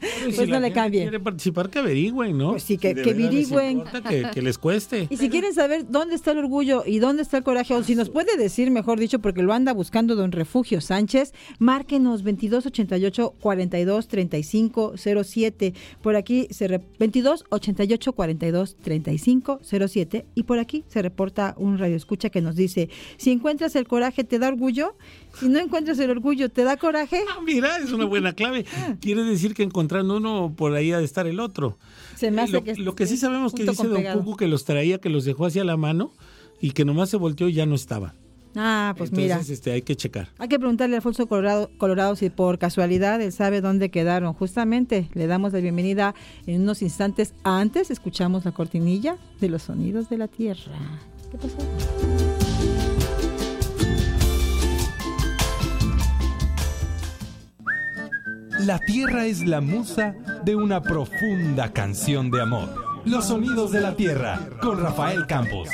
Y 0.00 0.24
pues 0.24 0.36
si 0.36 0.46
no 0.46 0.52
la 0.52 0.60
le 0.60 0.66
gente 0.66 0.72
cambie. 0.74 1.02
quiere 1.02 1.20
participar, 1.20 1.70
que 1.70 1.78
averigüen, 1.80 2.36
¿no? 2.38 2.50
Pues 2.52 2.62
sí, 2.62 2.78
que- 2.78 2.88
Si 2.88 3.02
que 3.02 3.14
les 3.14 3.26
averigüen. 3.52 3.82
Que, 4.08 4.26
que 4.32 4.42
les 4.42 4.58
cueste. 4.58 5.06
Y 5.10 5.16
si 5.16 5.28
quieren 5.28 5.52
saber 5.54 5.86
dónde 5.88 6.14
está 6.14 6.32
el 6.32 6.38
orgullo 6.38 6.84
y 6.86 6.98
dónde 6.98 7.22
está 7.22 7.36
el 7.38 7.44
coraje, 7.44 7.74
o 7.74 7.82
si 7.82 7.94
nos 7.94 8.08
puede 8.10 8.36
decir, 8.36 8.70
mejor 8.70 8.98
dicho, 8.98 9.18
porque 9.20 9.42
lo 9.42 9.52
anda 9.52 9.72
buscando 9.72 10.14
don 10.16 10.32
Refugio 10.32 10.80
Sánchez, 10.80 11.32
márquenos 11.58 12.22
2288 12.24 13.34
42 13.40 14.08
35 14.08 14.94
07. 14.96 15.74
Por 16.02 16.16
aquí 16.16 16.48
se 16.50 16.68
re- 16.68 16.80
22 16.98 17.44
88 17.50 18.12
42 18.12 18.76
35 18.76 19.60
07 19.62 20.26
y 20.34 20.42
por 20.44 20.58
aquí 20.58 20.84
se 20.88 21.02
reporta 21.02 21.54
un 21.58 21.78
radio 21.78 21.96
escucha 21.96 22.30
que 22.30 22.40
nos 22.40 22.56
dice, 22.56 22.88
si 23.16 23.30
encuentras 23.30 23.74
el 23.76 23.86
coraje 23.86 24.24
te 24.24 24.38
da 24.38 24.48
orgullo, 24.48 24.96
si 25.38 25.48
no 25.48 25.58
encuentras 25.58 25.98
el 25.98 26.10
orgullo 26.10 26.48
te 26.48 26.64
da 26.64 26.76
coraje. 26.76 27.22
Ah, 27.30 27.40
mira, 27.44 27.78
es 27.78 27.92
una 27.92 28.04
buena 28.04 28.32
clave. 28.32 28.64
Quiere 29.00 29.24
decir 29.24 29.54
que 29.54 29.62
encontrando 29.62 30.16
uno, 30.16 30.52
por 30.56 30.74
ahí 30.74 30.92
ha 30.92 30.98
de 30.98 31.04
estar 31.04 31.26
el 31.26 31.40
otro. 31.40 31.78
Se 32.16 32.30
me 32.30 32.42
hace 32.42 32.52
lo, 32.52 32.64
que 32.64 32.74
lo 32.76 32.94
que 32.94 33.06
sí 33.06 33.16
sabemos 33.16 33.52
que 33.52 33.64
dice 33.64 33.86
Don. 33.86 34.02
Cucu 34.02 34.36
que 34.36 34.48
los 34.48 34.64
traía, 34.64 34.98
que 34.98 35.08
los 35.08 35.24
dejó 35.24 35.46
hacia 35.46 35.64
la 35.64 35.76
mano 35.76 36.12
y 36.60 36.72
que 36.72 36.84
nomás 36.84 37.10
se 37.10 37.16
volteó 37.16 37.48
y 37.48 37.54
ya 37.54 37.66
no 37.66 37.74
estaba. 37.74 38.14
Ah, 38.54 38.94
pues 38.98 39.10
Entonces, 39.10 39.38
mira. 39.38 39.54
este, 39.54 39.72
hay 39.72 39.82
que 39.82 39.96
checar. 39.96 40.28
Hay 40.38 40.48
que 40.48 40.58
preguntarle 40.58 40.96
a 40.96 40.98
Alfonso 40.98 41.26
Colorado, 41.26 41.70
Colorado 41.78 42.16
si 42.16 42.28
por 42.28 42.58
casualidad 42.58 43.20
él 43.22 43.32
sabe 43.32 43.60
dónde 43.60 43.90
quedaron. 43.90 44.34
Justamente 44.34 45.08
le 45.14 45.26
damos 45.26 45.52
la 45.54 45.60
bienvenida 45.60 46.14
en 46.46 46.62
unos 46.62 46.82
instantes. 46.82 47.34
Antes 47.44 47.90
escuchamos 47.90 48.44
la 48.44 48.52
cortinilla 48.52 49.16
de 49.40 49.48
los 49.48 49.62
sonidos 49.62 50.10
de 50.10 50.18
la 50.18 50.28
tierra. 50.28 50.72
¿Qué 51.30 51.38
pasó? 51.38 51.56
La 58.64 58.78
tierra 58.78 59.26
es 59.26 59.44
la 59.44 59.60
musa 59.60 60.14
de 60.44 60.54
una 60.54 60.80
profunda 60.80 61.72
canción 61.72 62.30
de 62.30 62.42
amor. 62.42 63.02
Los 63.04 63.26
sonidos 63.26 63.72
de 63.72 63.80
la 63.80 63.96
tierra 63.96 64.38
con 64.60 64.80
Rafael 64.80 65.26
Campos. 65.26 65.68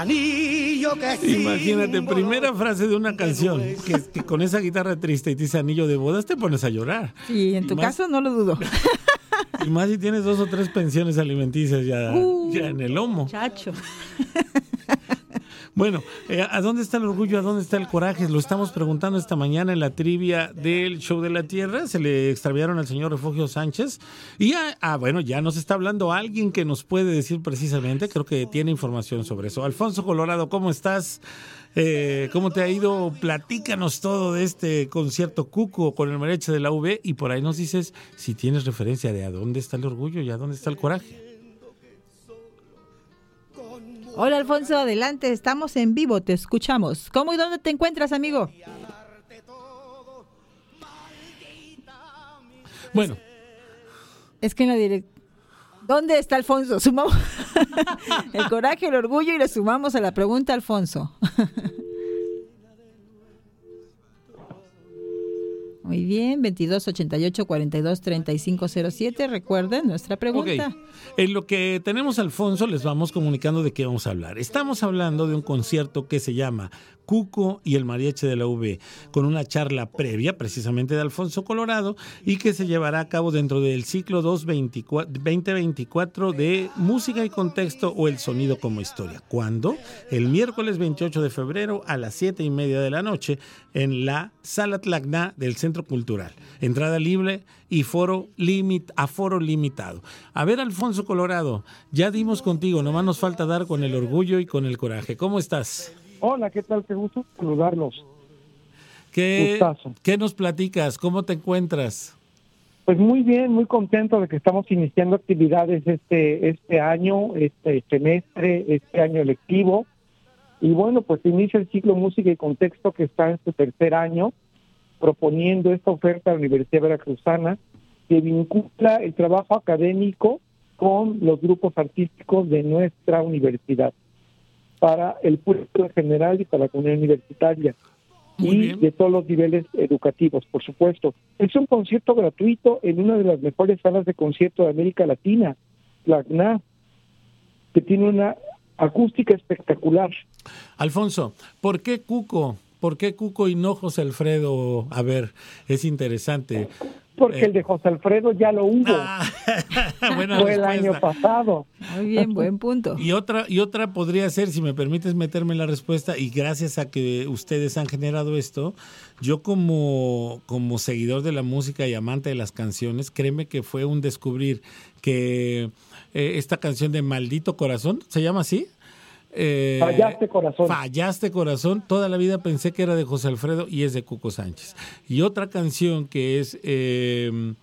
Anillo 0.00 0.94
que 0.94 1.30
Imagínate, 1.36 1.92
símbolo 1.98 2.14
primera 2.16 2.54
frase 2.54 2.86
de 2.88 2.96
una 2.96 3.16
canción, 3.16 3.60
que, 3.86 4.00
que 4.12 4.22
con 4.22 4.42
esa 4.42 4.58
guitarra 4.60 4.96
triste 4.96 5.30
y 5.30 5.36
te 5.36 5.42
dice 5.44 5.58
anillo 5.58 5.86
de 5.86 5.96
bodas, 5.96 6.26
te 6.26 6.36
pones 6.36 6.64
a 6.64 6.68
llorar. 6.70 7.14
Sí, 7.26 7.54
en 7.54 7.66
tu 7.66 7.74
Y 7.74 7.76
más- 7.76 7.86
caso 7.96 8.08
no 8.08 8.20
lo 8.20 8.30
dudo. 8.32 8.58
Y 9.66 9.68
más 9.68 9.88
si 9.90 9.98
tienes 9.98 10.24
dos 10.24 10.38
o 10.40 10.46
tres 10.46 10.68
pensiones 10.70 11.18
alimenticias 11.18 11.84
ya, 11.84 12.12
Uh, 12.14 12.52
ya 12.52 12.68
en 12.68 12.80
el 12.80 12.94
lomo. 12.94 13.26
Chacho. 13.28 13.72
Bueno, 15.80 16.04
eh, 16.28 16.46
¿a 16.46 16.60
dónde 16.60 16.82
está 16.82 16.98
el 16.98 17.06
orgullo? 17.06 17.38
¿A 17.38 17.40
dónde 17.40 17.62
está 17.62 17.78
el 17.78 17.88
coraje? 17.88 18.28
Lo 18.28 18.38
estamos 18.38 18.70
preguntando 18.70 19.18
esta 19.18 19.34
mañana 19.34 19.72
en 19.72 19.80
la 19.80 19.88
trivia 19.88 20.52
del 20.54 20.98
Show 20.98 21.22
de 21.22 21.30
la 21.30 21.44
Tierra. 21.44 21.86
Se 21.86 21.98
le 21.98 22.30
extraviaron 22.30 22.78
al 22.78 22.86
señor 22.86 23.12
Refugio 23.12 23.48
Sánchez. 23.48 23.98
Y, 24.38 24.52
ah, 24.52 24.96
bueno, 24.98 25.22
ya 25.22 25.40
nos 25.40 25.56
está 25.56 25.72
hablando 25.72 26.12
alguien 26.12 26.52
que 26.52 26.66
nos 26.66 26.84
puede 26.84 27.10
decir 27.10 27.40
precisamente, 27.40 28.10
creo 28.10 28.26
que 28.26 28.44
tiene 28.44 28.70
información 28.70 29.24
sobre 29.24 29.48
eso. 29.48 29.64
Alfonso 29.64 30.04
Colorado, 30.04 30.50
¿cómo 30.50 30.70
estás? 30.70 31.22
Eh, 31.74 32.28
¿Cómo 32.30 32.50
te 32.50 32.60
ha 32.60 32.68
ido? 32.68 33.14
Platícanos 33.18 34.02
todo 34.02 34.34
de 34.34 34.44
este 34.44 34.90
concierto 34.90 35.46
Cuco 35.46 35.94
con 35.94 36.10
el 36.10 36.18
mariachi 36.18 36.52
de 36.52 36.60
la 36.60 36.72
V 36.72 37.00
y 37.02 37.14
por 37.14 37.30
ahí 37.30 37.40
nos 37.40 37.56
dices 37.56 37.94
si 38.16 38.34
tienes 38.34 38.66
referencia 38.66 39.14
de 39.14 39.24
a 39.24 39.30
dónde 39.30 39.60
está 39.60 39.78
el 39.78 39.86
orgullo 39.86 40.20
y 40.20 40.28
a 40.28 40.36
dónde 40.36 40.56
está 40.56 40.68
el 40.68 40.76
coraje. 40.76 41.29
Hola 44.16 44.36
Alfonso, 44.36 44.76
adelante, 44.76 45.32
estamos 45.32 45.76
en 45.76 45.94
vivo, 45.94 46.20
te 46.22 46.32
escuchamos. 46.32 47.10
¿Cómo 47.12 47.32
y 47.32 47.36
dónde 47.36 47.58
te 47.58 47.70
encuentras, 47.70 48.12
amigo? 48.12 48.50
Bueno, 52.92 53.16
Es 54.40 54.54
que 54.54 54.64
en 54.64 54.70
la. 54.70 55.04
¿Dónde 55.86 56.18
está 56.18 56.36
Alfonso? 56.36 56.80
Sumamos 56.80 57.14
el 58.32 58.48
coraje, 58.48 58.86
el 58.86 58.94
orgullo 58.94 59.32
y 59.32 59.38
le 59.38 59.48
sumamos 59.48 59.94
a 59.94 60.00
la 60.00 60.12
pregunta, 60.12 60.54
Alfonso. 60.54 61.12
Muy 65.90 66.04
bien, 66.04 66.40
22 66.40 66.86
88 66.86 67.46
42 67.46 68.00
35 68.00 68.68
07. 68.68 69.26
Recuerden 69.26 69.88
nuestra 69.88 70.16
pregunta. 70.16 70.76
En 71.16 71.32
lo 71.32 71.48
que 71.48 71.82
tenemos 71.84 72.20
Alfonso, 72.20 72.68
les 72.68 72.84
vamos 72.84 73.10
comunicando 73.10 73.64
de 73.64 73.72
qué 73.72 73.86
vamos 73.86 74.06
a 74.06 74.10
hablar. 74.10 74.38
Estamos 74.38 74.84
hablando 74.84 75.26
de 75.26 75.34
un 75.34 75.42
concierto 75.42 76.06
que 76.06 76.20
se 76.20 76.34
llama 76.34 76.70
Cuco 77.10 77.60
y 77.64 77.74
el 77.74 77.84
Mariachi 77.84 78.28
de 78.28 78.36
la 78.36 78.46
UV, 78.46 78.78
con 79.10 79.24
una 79.24 79.44
charla 79.44 79.90
previa 79.90 80.38
precisamente 80.38 80.94
de 80.94 81.00
Alfonso 81.00 81.42
Colorado 81.42 81.96
y 82.24 82.36
que 82.36 82.52
se 82.52 82.68
llevará 82.68 83.00
a 83.00 83.08
cabo 83.08 83.32
dentro 83.32 83.60
del 83.60 83.82
ciclo 83.82 84.22
2 84.22 84.46
2024 84.46 86.32
de 86.32 86.70
Música 86.76 87.24
y 87.24 87.28
Contexto 87.28 87.92
o 87.96 88.06
El 88.06 88.20
Sonido 88.20 88.60
como 88.60 88.80
Historia. 88.80 89.20
¿Cuándo? 89.26 89.76
El 90.12 90.28
miércoles 90.28 90.78
28 90.78 91.20
de 91.20 91.30
febrero 91.30 91.82
a 91.88 91.96
las 91.96 92.14
7 92.14 92.44
y 92.44 92.50
media 92.50 92.80
de 92.80 92.90
la 92.90 93.02
noche 93.02 93.40
en 93.74 94.06
la 94.06 94.30
Sala 94.42 94.78
Tlacna 94.78 95.34
del 95.36 95.56
Centro 95.56 95.84
Cultural. 95.84 96.32
Entrada 96.60 97.00
libre 97.00 97.44
y 97.68 97.82
foro 97.82 98.28
aforo 98.94 99.40
limitado. 99.40 100.00
A 100.32 100.44
ver, 100.44 100.60
Alfonso 100.60 101.04
Colorado, 101.04 101.64
ya 101.90 102.12
dimos 102.12 102.40
contigo, 102.40 102.84
nomás 102.84 103.04
nos 103.04 103.18
falta 103.18 103.46
dar 103.46 103.66
con 103.66 103.82
el 103.82 103.96
orgullo 103.96 104.38
y 104.38 104.46
con 104.46 104.64
el 104.64 104.78
coraje. 104.78 105.16
¿Cómo 105.16 105.40
estás? 105.40 105.92
Hola, 106.20 106.50
¿qué 106.50 106.62
tal? 106.62 106.84
Qué 106.84 106.94
gusto 106.94 107.24
saludarlos. 107.36 108.04
¿Qué, 109.12 109.56
Gustazo. 109.58 109.94
¿Qué 110.02 110.16
nos 110.16 110.34
platicas? 110.34 110.98
¿Cómo 110.98 111.22
te 111.22 111.32
encuentras? 111.32 112.16
Pues 112.84 112.98
muy 112.98 113.22
bien, 113.22 113.52
muy 113.52 113.66
contento 113.66 114.20
de 114.20 114.28
que 114.28 114.36
estamos 114.36 114.70
iniciando 114.70 115.16
actividades 115.16 115.86
este 115.86 116.50
este 116.50 116.80
año, 116.80 117.34
este 117.36 117.82
semestre, 117.88 118.64
este 118.68 119.00
año 119.00 119.24
lectivo. 119.24 119.86
Y 120.60 120.70
bueno, 120.72 121.02
pues 121.02 121.20
inicia 121.24 121.58
el 121.58 121.68
ciclo 121.70 121.94
Música 121.94 122.30
y 122.30 122.36
Contexto 122.36 122.92
que 122.92 123.04
está 123.04 123.30
en 123.30 123.38
su 123.44 123.52
tercer 123.52 123.94
año, 123.94 124.32
proponiendo 124.98 125.72
esta 125.72 125.90
oferta 125.90 126.30
a 126.30 126.34
la 126.34 126.40
Universidad 126.40 126.82
Veracruzana 126.82 127.58
que 128.08 128.20
vincula 128.20 128.96
el 128.96 129.14
trabajo 129.14 129.54
académico 129.54 130.40
con 130.76 131.18
los 131.22 131.40
grupos 131.40 131.72
artísticos 131.76 132.50
de 132.50 132.62
nuestra 132.62 133.22
universidad 133.22 133.94
para 134.80 135.16
el 135.22 135.38
público 135.38 135.84
en 135.84 135.90
general 135.90 136.40
y 136.40 136.44
para 136.44 136.64
la 136.64 136.68
comunidad 136.68 136.98
universitaria 136.98 137.76
y 138.38 138.74
de 138.74 138.90
todos 138.90 139.12
los 139.12 139.26
niveles 139.26 139.66
educativos, 139.74 140.44
por 140.50 140.62
supuesto. 140.62 141.14
Es 141.38 141.54
un 141.54 141.66
concierto 141.66 142.14
gratuito 142.14 142.80
en 142.82 143.00
una 143.00 143.18
de 143.18 143.24
las 143.24 143.40
mejores 143.40 143.80
salas 143.82 144.06
de 144.06 144.14
concierto 144.14 144.64
de 144.64 144.70
América 144.70 145.06
Latina, 145.06 145.56
la 146.06 146.24
CNA, 146.24 146.60
que 147.74 147.82
tiene 147.82 148.08
una 148.08 148.36
acústica 148.78 149.34
espectacular. 149.34 150.10
Alfonso, 150.78 151.34
¿por 151.60 151.82
qué 151.82 152.00
Cuco? 152.00 152.56
¿Por 152.80 152.96
qué 152.96 153.14
Cuco 153.14 153.48
y 153.48 153.54
no 153.54 153.74
José 153.74 154.00
Alfredo? 154.00 154.86
A 154.90 155.02
ver, 155.02 155.34
es 155.68 155.84
interesante. 155.84 156.68
Porque 157.20 157.40
Eh, 157.40 157.44
el 157.44 157.52
de 157.52 157.62
José 157.62 157.88
Alfredo 157.88 158.32
ya 158.32 158.50
lo 158.50 158.64
hubo. 158.64 158.86
buena 160.16 160.40
Fue 160.40 160.54
el 160.54 160.64
año 160.64 160.98
pasado. 160.98 161.66
Muy 161.94 162.06
bien, 162.06 162.32
buen 162.32 162.58
punto. 162.58 162.96
Y 162.98 163.12
otra, 163.12 163.44
y 163.46 163.58
otra 163.58 163.92
podría 163.92 164.28
ser, 164.30 164.48
si 164.48 164.62
me 164.62 164.72
permites 164.72 165.14
meterme 165.14 165.52
en 165.52 165.58
la 165.58 165.66
respuesta, 165.66 166.16
y 166.16 166.30
gracias 166.30 166.78
a 166.78 166.90
que 166.90 167.28
ustedes 167.28 167.76
han 167.76 167.86
generado 167.86 168.38
esto, 168.38 168.74
yo 169.20 169.42
como, 169.42 170.40
como 170.46 170.78
seguidor 170.78 171.20
de 171.20 171.32
la 171.32 171.42
música 171.42 171.86
y 171.86 171.92
amante 171.92 172.30
de 172.30 172.36
las 172.36 172.52
canciones, 172.52 173.10
créeme 173.10 173.46
que 173.46 173.62
fue 173.62 173.84
un 173.84 174.00
descubrir 174.00 174.62
que 175.02 175.70
eh, 176.14 176.32
esta 176.36 176.56
canción 176.56 176.90
de 176.90 177.02
Maldito 177.02 177.58
Corazón, 177.58 178.00
¿se 178.08 178.22
llama 178.22 178.40
así? 178.40 178.66
Eh, 179.32 179.78
Fallaste, 179.80 180.28
corazón. 180.28 180.68
Fallaste 180.68 181.30
corazón. 181.30 181.84
Toda 181.86 182.08
la 182.08 182.16
vida 182.16 182.38
pensé 182.38 182.72
que 182.72 182.82
era 182.82 182.96
de 182.96 183.04
José 183.04 183.28
Alfredo 183.28 183.66
y 183.68 183.84
es 183.84 183.92
de 183.92 184.02
Cuco 184.02 184.30
Sánchez. 184.30 184.74
Y 185.08 185.22
otra 185.22 185.48
canción 185.48 186.08
que 186.08 186.40
es 186.40 186.58
eh, 186.62 187.54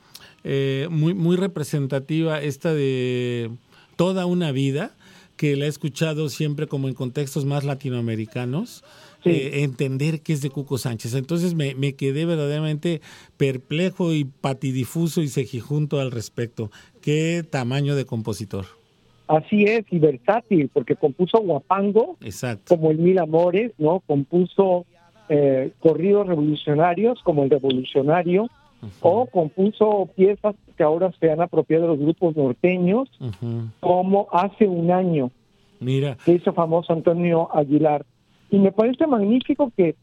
eh, 0.43 0.88
muy, 0.89 1.13
muy 1.13 1.36
representativa, 1.36 2.41
esta 2.41 2.74
de 2.74 3.51
Toda 3.95 4.28
una 4.28 4.51
vida, 4.51 4.95
que 5.38 5.55
la 5.55 5.65
he 5.65 5.68
escuchado 5.68 6.30
siempre 6.30 6.68
como 6.68 6.88
en 6.88 6.93
contextos 6.93 7.45
más 7.45 7.63
latinoamericanos. 7.63 8.84
entender 9.26 10.22
que 10.22 10.32
es 10.32 10.41
de 10.41 10.49
Cuco 10.49 10.78
Sánchez. 10.78 11.15
Entonces 11.15 11.53
me, 11.53 11.76
me 11.76 11.95
quedé 11.95 12.26
verdaderamente 12.26 13.01
perplejo 13.36 14.13
y 14.13 14.24
patidifuso 14.24 15.22
y 15.22 15.28
cejijunto 15.28 15.99
al 15.99 16.11
respecto. 16.11 16.72
Qué 17.01 17.43
tamaño 17.49 17.95
de 17.95 18.05
compositor. 18.05 18.76
Así 19.28 19.63
es, 19.65 19.86
y 19.91 19.99
versátil, 19.99 20.69
porque 20.73 20.95
compuso 20.95 21.39
Guapango, 21.39 22.17
Exacto. 22.21 22.75
como 22.75 22.91
el 22.91 22.97
Mil 22.97 23.19
Amores, 23.19 23.73
¿no? 23.78 24.01
Compuso 24.07 24.86
eh, 25.30 25.71
corridos 25.80 26.28
revolucionarios, 26.28 27.21
como 27.23 27.43
el 27.43 27.49
Revolucionario, 27.49 28.49
o 29.01 29.25
compuso 29.25 30.07
piezas 30.15 30.55
que 30.78 30.84
ahora 30.84 31.11
se 31.19 31.32
han 31.32 31.41
apropiado 31.41 31.84
de 31.84 31.89
los 31.89 31.99
grupos 31.99 32.38
norteños, 32.38 33.09
como 33.80 34.28
hace 34.32 34.67
un 34.67 34.91
año, 34.91 35.32
Mira. 35.80 36.17
que 36.23 36.34
hizo 36.34 36.53
famoso 36.53 36.93
Antonio 36.93 37.49
Aguilar. 37.53 38.05
Y 38.49 38.59
me 38.59 38.71
parece 38.71 39.07
magnífico 39.07 39.71
que 39.75 39.95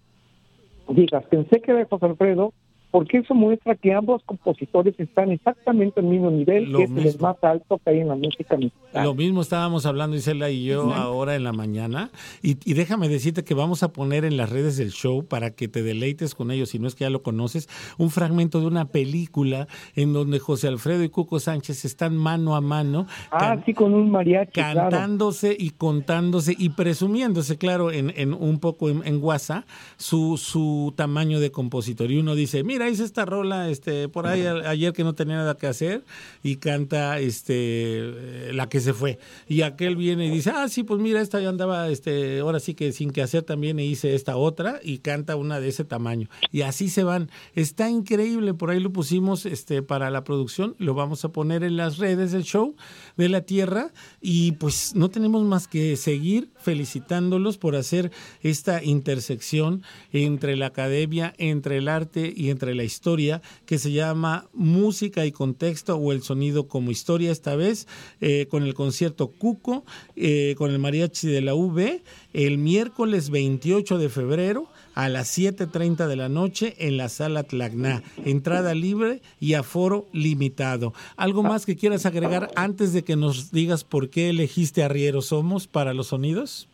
digas, 0.88 1.24
pensé 1.30 1.60
que 1.60 1.70
era 1.70 1.86
José 1.88 2.06
Alfredo, 2.06 2.52
porque 2.95 3.18
eso 3.18 3.34
muestra 3.34 3.74
que 3.74 3.92
ambos 3.92 4.22
compositores 4.24 4.95
están 5.01 5.32
exactamente 5.32 5.99
al 5.99 6.07
mismo 6.07 6.30
nivel, 6.30 6.70
Lo 6.70 6.78
que 6.78 6.84
es 6.84 7.16
el 7.16 7.20
más 7.20 7.34
alto 7.42 7.80
que 7.84 7.90
hay 7.90 7.99
en 7.99 8.07
la 8.07 8.14
música 8.14 8.57
mexicana. 8.57 9.05
Lo 9.05 9.16
mismo 9.16 9.40
estábamos 9.40 9.84
hablando 9.84 10.14
Isela 10.14 10.49
y 10.49 10.62
yo 10.66 10.95
ahora 10.95 11.34
en 11.34 11.42
la 11.42 11.53
mañana 11.53 12.12
y, 12.40 12.51
y 12.64 12.74
déjame 12.74 13.09
decirte 13.09 13.42
que 13.42 13.53
vamos 13.53 13.82
a 13.82 13.92
poner 13.92 14.24
en 14.24 14.36
las 14.36 14.49
redes 14.49 14.76
del 14.76 14.92
show 14.92 15.24
para 15.26 15.51
que 15.51 15.66
te 15.66 15.82
deleites 15.82 16.36
con 16.36 16.53
ellos, 16.53 16.68
si 16.68 16.78
no 16.78 16.86
es 16.86 16.95
que 16.95 17.03
ya 17.03 17.11
lo 17.11 17.24
conoces, 17.24 17.68
un 17.99 18.11
fragmento 18.11 18.61
de 18.61 18.66
una 18.68 18.84
película 18.84 19.66
en 19.97 20.12
donde 20.12 20.38
José 20.38 20.68
Alfredo 20.68 21.03
y 21.03 21.09
Cuco 21.09 21.40
Sánchez 21.40 21.84
están 21.84 22.16
mano 22.16 22.55
a 22.55 22.61
mano 22.61 23.09
Ah, 23.32 23.57
sí, 23.66 23.74
con 23.74 23.92
un 23.92 24.09
mariachi, 24.09 24.53
claro. 24.53 24.82
cantándose 24.82 25.57
y 25.59 25.70
contándose 25.70 26.55
y 26.57 26.68
presumiéndose, 26.68 27.59
claro, 27.59 27.90
en, 27.90 28.12
en 28.14 28.32
un 28.34 28.61
poco 28.61 28.88
en, 28.88 29.05
en 29.05 29.20
WhatsApp, 29.20 29.64
su, 29.97 30.36
su 30.36 30.95
tamaño 30.95 31.40
de 31.40 31.51
compositor. 31.51 32.12
Y 32.12 32.20
uno 32.20 32.36
dice, 32.36 32.62
mira, 32.62 32.84
hice 32.89 33.05
esta 33.05 33.24
rola 33.24 33.68
este, 33.68 34.09
por 34.09 34.26
ahí 34.26 34.47
ayer 34.47 34.93
que 34.93 35.05
no 35.05 35.14
tenía 35.14 35.37
nada 35.37 35.57
que 35.57 35.66
hacer 35.66 36.05
y 36.43 36.57
canta 36.57 37.18
este, 37.18 37.55
eh, 37.57 38.51
la 38.55 38.68
que 38.68 38.80
se 38.80 38.93
fue. 38.95 39.18
Y 39.49 39.62
aquel 39.62 39.97
viene 39.97 40.26
y 40.26 40.30
dice, 40.30 40.51
ah, 40.55 40.68
sí, 40.68 40.82
pues 40.82 41.01
mira, 41.01 41.20
esta 41.20 41.41
ya 41.41 41.49
andaba, 41.49 41.89
este, 41.89 42.41
ahora 42.41 42.61
sí 42.61 42.74
que 42.74 42.93
sin 42.93 43.11
que 43.11 43.22
hacer 43.22 43.43
también 43.43 43.78
e 43.78 43.85
hice 43.85 44.14
esta 44.14 44.37
otra 44.37 44.80
y 44.82 44.99
canta 44.99 45.37
una 45.37 45.61
de 45.61 45.68
ese 45.68 45.85
tamaño. 45.85 46.28
Y 46.51 46.62
así 46.62 46.89
se 46.89 47.05
van. 47.05 47.30
Está 47.55 47.91
increíble, 47.91 48.55
por 48.55 48.70
ahí 48.70 48.80
lo 48.80 48.93
pusimos 48.93 49.47
este, 49.47 49.82
para 49.82 50.11
la 50.11 50.24
producción, 50.24 50.74
lo 50.78 50.95
vamos 50.95 51.24
a 51.24 51.30
poner 51.30 51.64
en 51.64 51.76
las 51.76 51.99
redes 51.99 52.32
del 52.32 52.45
show 52.45 52.76
de 53.16 53.28
la 53.28 53.43
Tierra 53.43 53.93
y 54.20 54.53
pues 54.53 54.95
no 54.95 55.11
tenemos 55.11 55.45
más 55.45 55.68
que 55.68 55.97
seguir 55.97 56.51
felicitándolos 56.64 57.58
por 57.58 57.76
hacer 57.76 58.10
esta 58.42 58.82
intersección 58.82 59.82
entre 60.12 60.56
la 60.56 60.66
academia, 60.66 61.34
entre 61.38 61.76
el 61.76 61.88
arte 61.88 62.32
y 62.34 62.50
entre 62.50 62.74
la 62.74 62.82
historia 62.82 63.42
que 63.66 63.78
se 63.78 63.92
llama 63.92 64.48
Música 64.52 65.26
y 65.26 65.32
Contexto 65.32 65.96
o 65.96 66.12
el 66.12 66.22
Sonido 66.22 66.66
como 66.66 66.90
Historia 66.90 67.30
esta 67.30 67.54
vez 67.54 67.86
eh, 68.20 68.46
con 68.50 68.62
el 68.62 68.74
concierto 68.74 69.28
Cuco, 69.28 69.84
eh, 70.16 70.54
con 70.56 70.70
el 70.70 70.78
mariachi 70.78 71.28
de 71.28 71.42
la 71.42 71.54
UV 71.54 72.00
el 72.32 72.58
miércoles 72.58 73.30
28 73.30 73.98
de 73.98 74.08
febrero 74.08 74.68
a 74.95 75.09
las 75.09 75.38
7.30 75.38 76.07
de 76.07 76.16
la 76.16 76.28
noche 76.28 76.74
en 76.78 76.97
la 76.97 77.09
sala 77.09 77.42
Tlacná. 77.42 78.03
Entrada 78.24 78.74
libre 78.74 79.20
y 79.40 79.55
aforo 79.55 80.07
limitado. 80.12 80.92
¿Algo 81.16 81.42
más 81.42 81.66
que 81.66 81.76
quieras 81.76 82.07
agregar 82.07 82.51
antes 82.57 82.92
de 82.92 83.03
que 83.03 83.16
nos 83.16 83.53
digas 83.53 83.84
por 83.84 84.11
qué 84.11 84.30
elegiste 84.30 84.82
Arriero 84.82 85.22
Somos 85.22 85.66
para 85.66 85.95
los 85.95 86.09
sonidos? 86.09 86.68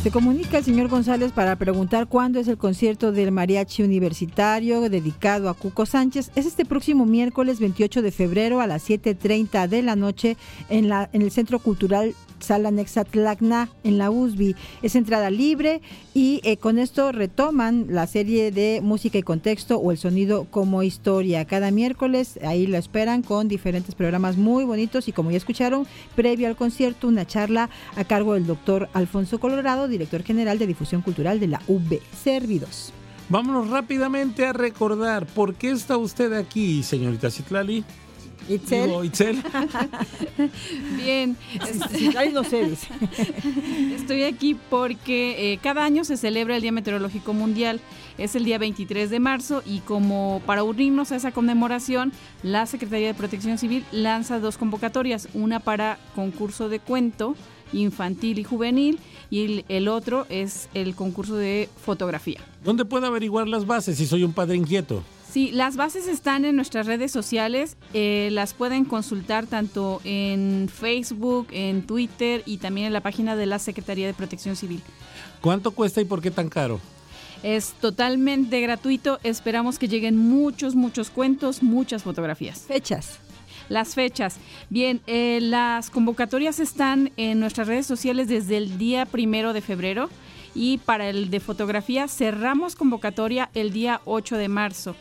Se 0.04 0.12
comunica 0.12 0.58
el 0.58 0.66
señor 0.66 0.89
González 0.89 1.32
para 1.32 1.56
preguntar 1.56 2.08
cuándo 2.08 2.38
es 2.38 2.49
el 2.49 2.58
concierto 2.58 3.14
del 3.14 3.32
mariachi 3.32 3.84
universitario 3.84 4.82
dedicado 4.82 5.47
a 5.47 5.54
Cuco 5.54 5.86
Sánchez. 5.86 6.30
Es 6.36 6.45
este 6.45 6.66
próximo 6.66 7.06
miércoles 7.06 7.62
28 7.62 8.01
de 8.01 8.12
febrero 8.12 8.60
a 8.60 8.68
las 8.68 8.89
7.30 8.89 9.70
de 9.70 9.82
la 9.82 9.95
noche 9.95 10.36
en, 10.68 10.89
la, 10.89 11.10
en 11.14 11.22
el 11.22 11.32
Centro 11.32 11.60
Cultural 11.60 12.16
Sala 12.44 12.70
Nexatlacna 12.72 13.70
en 13.84 13.98
la 13.98 14.12
USB. 14.12 14.56
Es 14.82 14.96
entrada 14.96 15.30
libre 15.30 15.82
y 16.14 16.41
eh, 16.44 16.58
con 16.58 16.78
esto 16.78 17.12
retoman 17.12 17.88
la 17.89 18.06
serie 18.06 18.52
de 18.52 18.82
música 18.84 19.18
y 19.18 19.24
contexto 19.24 19.78
o 19.78 19.91
el 19.91 19.98
sonido 19.98 20.46
como 20.52 20.84
historia. 20.84 21.46
Cada 21.46 21.72
miércoles 21.72 22.38
ahí 22.44 22.68
lo 22.68 22.78
esperan 22.78 23.24
con 23.24 23.48
diferentes 23.48 23.96
programas 23.96 24.38
muy 24.38 24.66
bonitos 24.66 25.08
y 25.08 25.14
como 25.14 25.32
ya 25.32 25.38
escucharon, 25.38 25.88
previo 26.16 26.48
al 26.48 26.56
concierto 26.56 27.08
una 27.08 27.26
charla 27.26 27.70
a 27.96 28.04
cargo 28.04 28.34
del 28.34 28.46
doctor 28.46 28.89
Alfonso 28.94 29.39
Colorado, 29.39 29.88
director 29.88 30.24
general 30.24 30.60
de 30.60 30.68
difusión 30.68 31.02
cultural 31.02 31.39
de 31.39 31.48
la 31.48 31.62
UB. 31.68 32.00
Servidos. 32.14 32.94
Vámonos 33.30 33.70
rápidamente 33.70 34.46
a 34.46 34.54
recordar 34.54 35.26
por 35.26 35.56
qué 35.56 35.72
está 35.72 35.98
usted 35.98 36.34
aquí, 36.34 36.84
señorita 36.84 37.32
Citlali. 37.32 37.86
Itzel. 38.50 38.88
Digo, 38.88 39.04
Itzel. 39.04 39.44
Bien. 40.98 41.38
No 42.34 42.44
sé. 42.44 42.78
Estoy 43.96 44.24
aquí 44.24 44.56
porque 44.70 45.54
eh, 45.54 45.60
cada 45.62 45.84
año 45.84 46.04
se 46.04 46.18
celebra 46.18 46.56
el 46.56 46.62
Día 46.62 46.72
Meteorológico 46.72 47.34
Mundial. 47.34 47.80
Es 48.18 48.36
el 48.36 48.46
día 48.46 48.60
23 48.60 49.10
de 49.10 49.20
marzo 49.20 49.64
y 49.66 49.80
como 49.80 50.41
para 50.46 50.64
unirnos 50.64 51.12
a 51.12 51.16
esa 51.16 51.32
conmemoración, 51.32 52.12
la 52.44 52.68
Secretaría 52.68 53.08
de 53.08 53.14
Protección 53.16 53.58
Civil 53.58 53.86
lanza 53.91 54.39
dos 54.39 54.58
convocatorias, 54.58 55.30
una 55.34 55.60
para 55.60 55.98
concurso 56.14 56.70
de 56.70 56.80
cuento 56.80 57.36
infantil 57.72 58.38
y 58.38 58.44
juvenil 58.44 59.00
y 59.32 59.46
el, 59.46 59.66
el 59.68 59.88
otro 59.88 60.28
es 60.30 60.70
el 60.76 60.94
concurso 60.94 61.36
de 61.36 61.70
fotografía. 61.84 62.39
¿Dónde 62.64 62.86
puedo 62.86 63.08
averiguar 63.08 63.48
las 63.48 63.66
bases 63.66 63.98
si 63.98 64.06
soy 64.06 64.24
un 64.24 64.34
padre 64.34 64.58
inquieto? 64.58 65.04
Sí, 65.34 65.49
las 65.51 65.77
bases 65.77 66.07
están 66.07 66.45
en 66.45 66.55
nuestras 66.55 66.86
redes 66.86 67.11
sociales, 67.11 67.75
eh, 67.95 68.29
las 68.31 68.53
pueden 68.53 68.86
consultar 68.86 69.47
tanto 69.47 69.99
en 70.03 70.69
Facebook, 70.71 71.47
en 71.49 71.88
Twitter 71.88 72.43
y 72.45 72.57
también 72.57 72.86
en 72.86 72.93
la 72.93 73.01
página 73.01 73.36
de 73.36 73.47
la 73.47 73.57
Secretaría 73.57 74.05
de 74.05 74.13
Protección 74.13 74.55
Civil. 74.55 74.84
¿Cuánto 75.41 75.71
cuesta 75.71 76.01
y 76.01 76.05
por 76.05 76.21
qué 76.21 76.29
tan 76.29 76.49
caro? 76.49 76.79
Es 77.41 77.73
totalmente 77.81 78.61
gratuito, 78.61 79.17
esperamos 79.23 79.79
que 79.79 79.88
lleguen 79.88 80.19
muchos, 80.19 80.75
muchos 80.75 81.09
cuentos, 81.09 81.63
muchas 81.63 82.03
fotografías. 82.03 82.59
Fechas. 82.67 83.17
Las 83.69 83.95
fechas. 83.95 84.36
Bien, 84.69 85.01
eh, 85.07 85.39
las 85.41 85.89
convocatorias 85.89 86.59
están 86.59 87.11
en 87.17 87.39
nuestras 87.39 87.67
redes 87.67 87.88
sociales 87.88 88.27
desde 88.27 88.57
el 88.57 88.77
día 88.77 89.07
primero 89.07 89.53
de 89.53 89.61
febrero 89.61 90.11
y 90.53 90.77
para 90.77 91.09
el 91.09 91.31
de 91.31 91.39
fotografía 91.39 92.07
cerramos 92.07 92.75
convocatoria 92.75 93.49
el 93.55 93.73
día 93.73 93.99
8 94.05 94.38
de 94.38 94.47
marzo. 94.47 94.95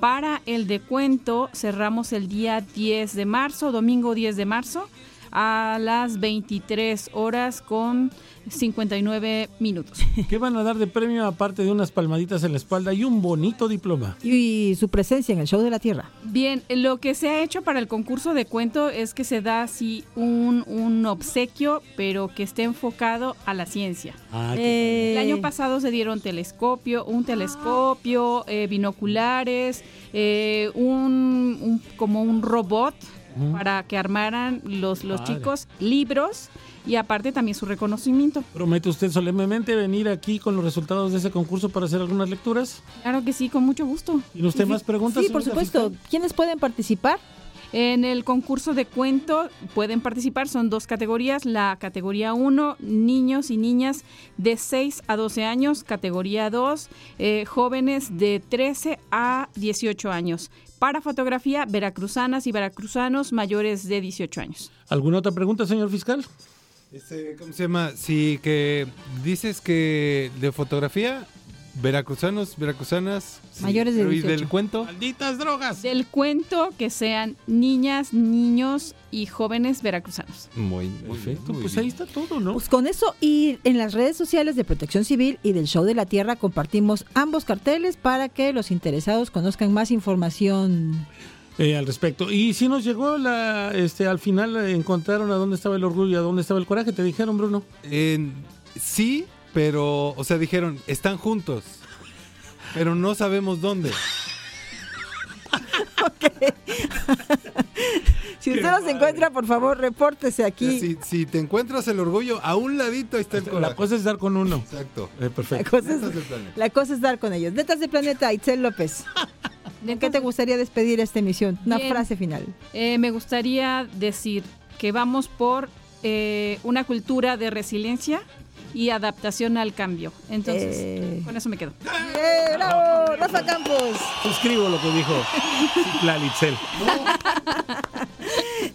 Para 0.00 0.42
el 0.44 0.66
de 0.66 0.80
cuento 0.80 1.48
cerramos 1.54 2.12
el 2.12 2.28
día 2.28 2.60
10 2.60 3.14
de 3.14 3.24
marzo, 3.24 3.72
domingo 3.72 4.14
10 4.14 4.36
de 4.36 4.44
marzo, 4.44 4.88
a 5.32 5.78
las 5.80 6.20
23 6.20 7.10
horas 7.12 7.60
con 7.62 8.10
59 8.48 9.48
minutos. 9.60 9.98
¿Qué 10.28 10.38
van 10.38 10.56
a 10.56 10.62
dar 10.62 10.76
de 10.76 10.86
premio 10.86 11.26
aparte 11.26 11.62
de 11.62 11.70
unas 11.70 11.90
palmaditas 11.90 12.42
en 12.44 12.52
la 12.52 12.58
espalda 12.58 12.92
y 12.92 13.04
un 13.04 13.20
bonito 13.22 13.68
diploma? 13.68 14.16
Y 14.22 14.74
su 14.78 14.88
presencia 14.88 15.32
en 15.32 15.40
el 15.40 15.46
Show 15.46 15.62
de 15.62 15.70
la 15.70 15.78
Tierra. 15.78 16.10
Bien, 16.24 16.62
lo 16.68 16.98
que 16.98 17.14
se 17.14 17.28
ha 17.28 17.42
hecho 17.42 17.62
para 17.62 17.78
el 17.78 17.88
concurso 17.88 18.34
de 18.34 18.44
cuento 18.46 18.88
es 18.88 19.14
que 19.14 19.24
se 19.24 19.40
da 19.40 19.62
así 19.62 20.04
un, 20.14 20.64
un 20.66 21.04
obsequio, 21.06 21.82
pero 21.96 22.28
que 22.28 22.42
esté 22.42 22.62
enfocado 22.64 23.36
a 23.46 23.54
la 23.54 23.66
ciencia. 23.66 24.14
Ah, 24.32 24.54
Eh, 24.56 25.12
El 25.12 25.18
año 25.18 25.40
pasado 25.40 25.80
se 25.80 25.90
dieron 25.90 26.20
telescopio, 26.20 27.04
un 27.04 27.24
telescopio, 27.24 28.44
eh, 28.48 28.66
binoculares, 28.68 29.82
eh, 30.12 30.70
un, 30.74 31.58
un- 31.60 31.82
como 31.96 32.22
un 32.22 32.42
robot 32.42 32.94
Para 33.52 33.82
que 33.82 33.98
armaran 33.98 34.62
los, 34.64 35.04
los 35.04 35.22
chicos 35.24 35.68
libros 35.78 36.48
y 36.86 36.96
aparte 36.96 37.32
también 37.32 37.54
su 37.54 37.66
reconocimiento. 37.66 38.42
¿Promete 38.52 38.88
usted 38.88 39.10
solemnemente 39.10 39.74
venir 39.74 40.08
aquí 40.08 40.38
con 40.38 40.54
los 40.56 40.64
resultados 40.64 41.12
de 41.12 41.18
ese 41.18 41.30
concurso 41.30 41.68
para 41.68 41.86
hacer 41.86 42.00
algunas 42.00 42.30
lecturas? 42.30 42.82
Claro 43.02 43.24
que 43.24 43.32
sí, 43.32 43.48
con 43.48 43.64
mucho 43.64 43.84
gusto. 43.84 44.20
¿Tiene 44.32 44.48
usted 44.48 44.66
más 44.66 44.84
preguntas? 44.84 45.24
Sí, 45.24 45.32
por 45.32 45.42
supuesto. 45.42 45.90
fiscal? 45.90 46.08
¿Quiénes 46.10 46.32
pueden 46.32 46.58
participar? 46.58 47.18
En 47.72 48.04
el 48.04 48.24
concurso 48.24 48.74
de 48.74 48.86
cuento 48.86 49.48
pueden 49.74 50.00
participar, 50.00 50.48
son 50.48 50.70
dos 50.70 50.86
categorías. 50.86 51.44
La 51.44 51.76
categoría 51.80 52.32
1, 52.32 52.76
niños 52.80 53.50
y 53.50 53.56
niñas 53.56 54.04
de 54.36 54.56
6 54.56 55.02
a 55.06 55.16
12 55.16 55.44
años. 55.44 55.82
Categoría 55.82 56.48
2, 56.48 56.88
eh, 57.18 57.44
jóvenes 57.44 58.16
de 58.16 58.40
13 58.40 58.98
a 59.10 59.48
18 59.56 60.10
años. 60.12 60.50
Para 60.78 61.00
fotografía, 61.00 61.64
veracruzanas 61.64 62.46
y 62.46 62.52
veracruzanos 62.52 63.32
mayores 63.32 63.88
de 63.88 64.00
18 64.00 64.40
años. 64.40 64.70
¿Alguna 64.88 65.18
otra 65.18 65.32
pregunta, 65.32 65.66
señor 65.66 65.90
fiscal? 65.90 66.24
Este, 66.92 67.36
¿Cómo 67.36 67.52
se 67.52 67.64
llama? 67.64 67.92
Sí, 67.96 68.38
que 68.42 68.86
dices 69.24 69.60
que 69.60 70.30
de 70.40 70.52
fotografía, 70.52 71.26
veracruzanos, 71.82 72.56
veracruzanas. 72.56 73.40
sí, 73.52 73.62
Mayores 73.62 73.94
de 73.94 74.00
pero 74.00 74.12
¿Y 74.12 74.20
18. 74.20 74.30
del 74.40 74.48
cuento? 74.48 74.84
¡Malditas 74.84 75.38
drogas! 75.38 75.82
Del 75.82 76.06
cuento 76.06 76.70
que 76.78 76.90
sean 76.90 77.36
niñas, 77.46 78.12
niños 78.12 78.94
y 79.10 79.26
jóvenes 79.26 79.82
veracruzanos. 79.82 80.48
Muy, 80.56 80.88
Perfecto, 80.88 81.52
pues 81.52 81.76
ahí 81.76 81.88
está 81.88 82.06
todo, 82.06 82.40
¿no? 82.40 82.54
Pues 82.54 82.68
con 82.68 82.86
eso 82.86 83.14
y 83.20 83.58
en 83.64 83.78
las 83.78 83.94
redes 83.94 84.16
sociales 84.16 84.56
de 84.56 84.64
Protección 84.64 85.04
Civil 85.04 85.38
y 85.42 85.52
del 85.52 85.66
Show 85.66 85.84
de 85.84 85.94
la 85.94 86.06
Tierra 86.06 86.36
compartimos 86.36 87.04
ambos 87.14 87.44
carteles 87.44 87.96
para 87.96 88.28
que 88.28 88.52
los 88.52 88.70
interesados 88.70 89.30
conozcan 89.30 89.72
más 89.72 89.90
información. 89.90 91.06
Eh, 91.58 91.74
al 91.74 91.86
respecto. 91.86 92.30
Y 92.30 92.52
si 92.52 92.68
nos 92.68 92.84
llegó 92.84 93.16
la, 93.16 93.72
este, 93.74 94.06
al 94.06 94.18
final 94.18 94.56
eh, 94.56 94.72
encontraron 94.72 95.30
a 95.30 95.36
dónde 95.36 95.56
estaba 95.56 95.76
el 95.76 95.84
orgullo 95.84 96.12
y 96.12 96.14
a 96.16 96.20
dónde 96.20 96.42
estaba 96.42 96.60
el 96.60 96.66
coraje, 96.66 96.92
te 96.92 97.02
dijeron, 97.02 97.38
Bruno. 97.38 97.62
Sí, 98.78 99.24
pero, 99.56 100.08
o 100.18 100.22
sea, 100.22 100.36
dijeron, 100.36 100.78
están 100.86 101.16
juntos, 101.16 101.64
pero 102.74 102.94
no 102.94 103.14
sabemos 103.14 103.62
dónde. 103.62 103.90
Si 108.38 108.52
usted 108.52 108.70
los 108.70 108.86
encuentra, 108.86 109.30
por 109.30 109.44
favor, 109.44 109.76
repórtese 109.78 110.44
aquí. 110.44 110.78
Si, 110.78 110.96
si 111.02 111.26
te 111.26 111.40
encuentras 111.40 111.88
el 111.88 111.98
orgullo, 111.98 112.38
a 112.44 112.54
un 112.54 112.78
ladito 112.78 113.16
ahí 113.16 113.22
está 113.22 113.38
el 113.38 113.44
coraje. 113.44 113.60
La 113.70 113.74
cosa 113.74 113.96
es 113.96 114.04
dar 114.04 114.18
con 114.18 114.36
uno. 114.36 114.56
Exacto. 114.58 115.10
Eh, 115.18 115.22
La 115.24 115.30
perfecto. 115.30 115.70
cosa, 115.70 115.94
es, 115.94 116.00
del 116.00 116.12
la 116.54 116.70
cosa 116.70 116.94
es 116.94 117.00
dar 117.00 117.18
con 117.18 117.32
ellos. 117.32 117.52
Netas 117.54 117.80
de 117.80 117.88
Planeta, 117.88 118.32
Itzel 118.32 118.62
López. 118.62 119.04
¿En 119.84 119.98
qué 119.98 120.10
te 120.10 120.20
gustaría 120.20 120.56
despedir 120.56 121.00
esta 121.00 121.18
emisión? 121.18 121.58
Una 121.66 121.78
Bien. 121.78 121.90
frase 121.90 122.16
final. 122.16 122.46
Eh, 122.72 122.98
me 122.98 123.10
gustaría 123.10 123.88
decir 123.94 124.44
que 124.78 124.92
vamos 124.92 125.26
por 125.26 125.68
eh, 126.04 126.60
una 126.62 126.84
cultura 126.84 127.36
de 127.36 127.50
resiliencia 127.50 128.22
y 128.76 128.90
adaptación 128.90 129.56
al 129.56 129.72
cambio. 129.72 130.12
Entonces, 130.28 130.76
Eh. 130.78 131.22
con 131.24 131.34
eso 131.34 131.48
me 131.48 131.56
quedo. 131.56 131.72
¡Eh, 132.14 132.52
¡Bravo! 132.56 133.16
¡Rafa 133.16 133.42
Campos! 133.46 133.96
Suscribo 134.22 134.68
lo 134.68 134.78
que 134.82 134.90
dijo 134.92 135.14
Lalitzel. 136.04 136.54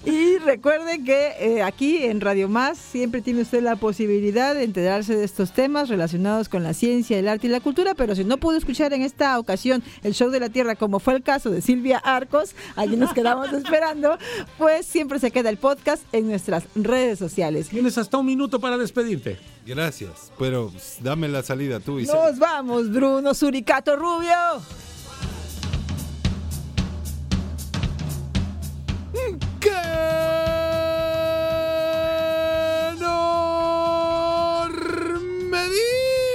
Y 0.06 0.38
recuerden 0.40 1.06
que 1.06 1.34
eh, 1.40 1.62
aquí 1.62 2.04
en 2.04 2.22
Radio 2.22 2.50
Más 2.50 2.78
siempre 2.78 3.22
tiene 3.22 3.42
usted 3.42 3.62
la 3.62 3.76
posibilidad 3.76 4.56
de 4.56 4.64
enterarse 4.64 5.16
de 5.16 5.24
estos 5.24 5.54
temas 5.54 5.90
relacionados 5.90 6.50
con 6.50 6.64
la 6.64 6.74
ciencia, 6.74 7.20
el 7.20 7.28
arte 7.28 7.48
y 7.48 7.50
la 7.50 7.60
cultura, 7.60 7.94
pero 7.94 8.16
si 8.16 8.24
no 8.24 8.38
pudo 8.38 8.58
escuchar 8.58 8.94
en 8.94 9.04
esta 9.04 9.38
ocasión 9.38 9.84
el 10.04 10.14
show 10.14 10.30
de 10.30 10.40
la 10.40 10.50
Tierra, 10.50 10.76
como 10.76 11.00
fue 11.00 11.14
el 11.16 11.24
caso 11.24 11.52
de 11.52 11.62
Silvia 11.62 12.00
Arcos, 12.00 12.56
allí 12.76 12.96
nos 12.96 13.14
quedamos 13.14 13.54
esperando, 13.54 14.18
pues 14.58 14.86
siempre 14.86 15.20
se 15.20 15.32
queda 15.32 15.50
el 15.50 15.58
podcast 15.58 16.04
en 16.12 16.28
nuestras 16.28 16.64
redes 16.76 17.20
sociales. 17.20 17.70
Tienes 17.70 17.98
hasta 17.98 18.18
un 18.18 18.26
minuto 18.26 18.60
para 18.60 18.78
despedirte. 18.78 19.38
Gracias, 19.66 20.32
pero 20.40 20.70
pues, 20.70 20.98
dame 21.02 21.28
la 21.28 21.44
salida 21.44 21.80
tú 21.80 22.00
y 22.00 22.06
Nos 22.06 22.40
vamos, 22.40 22.92
Bruno 22.92 23.34
Suricato 23.34 23.96
Rubio. 23.96 24.36
Enorme 35.02 35.68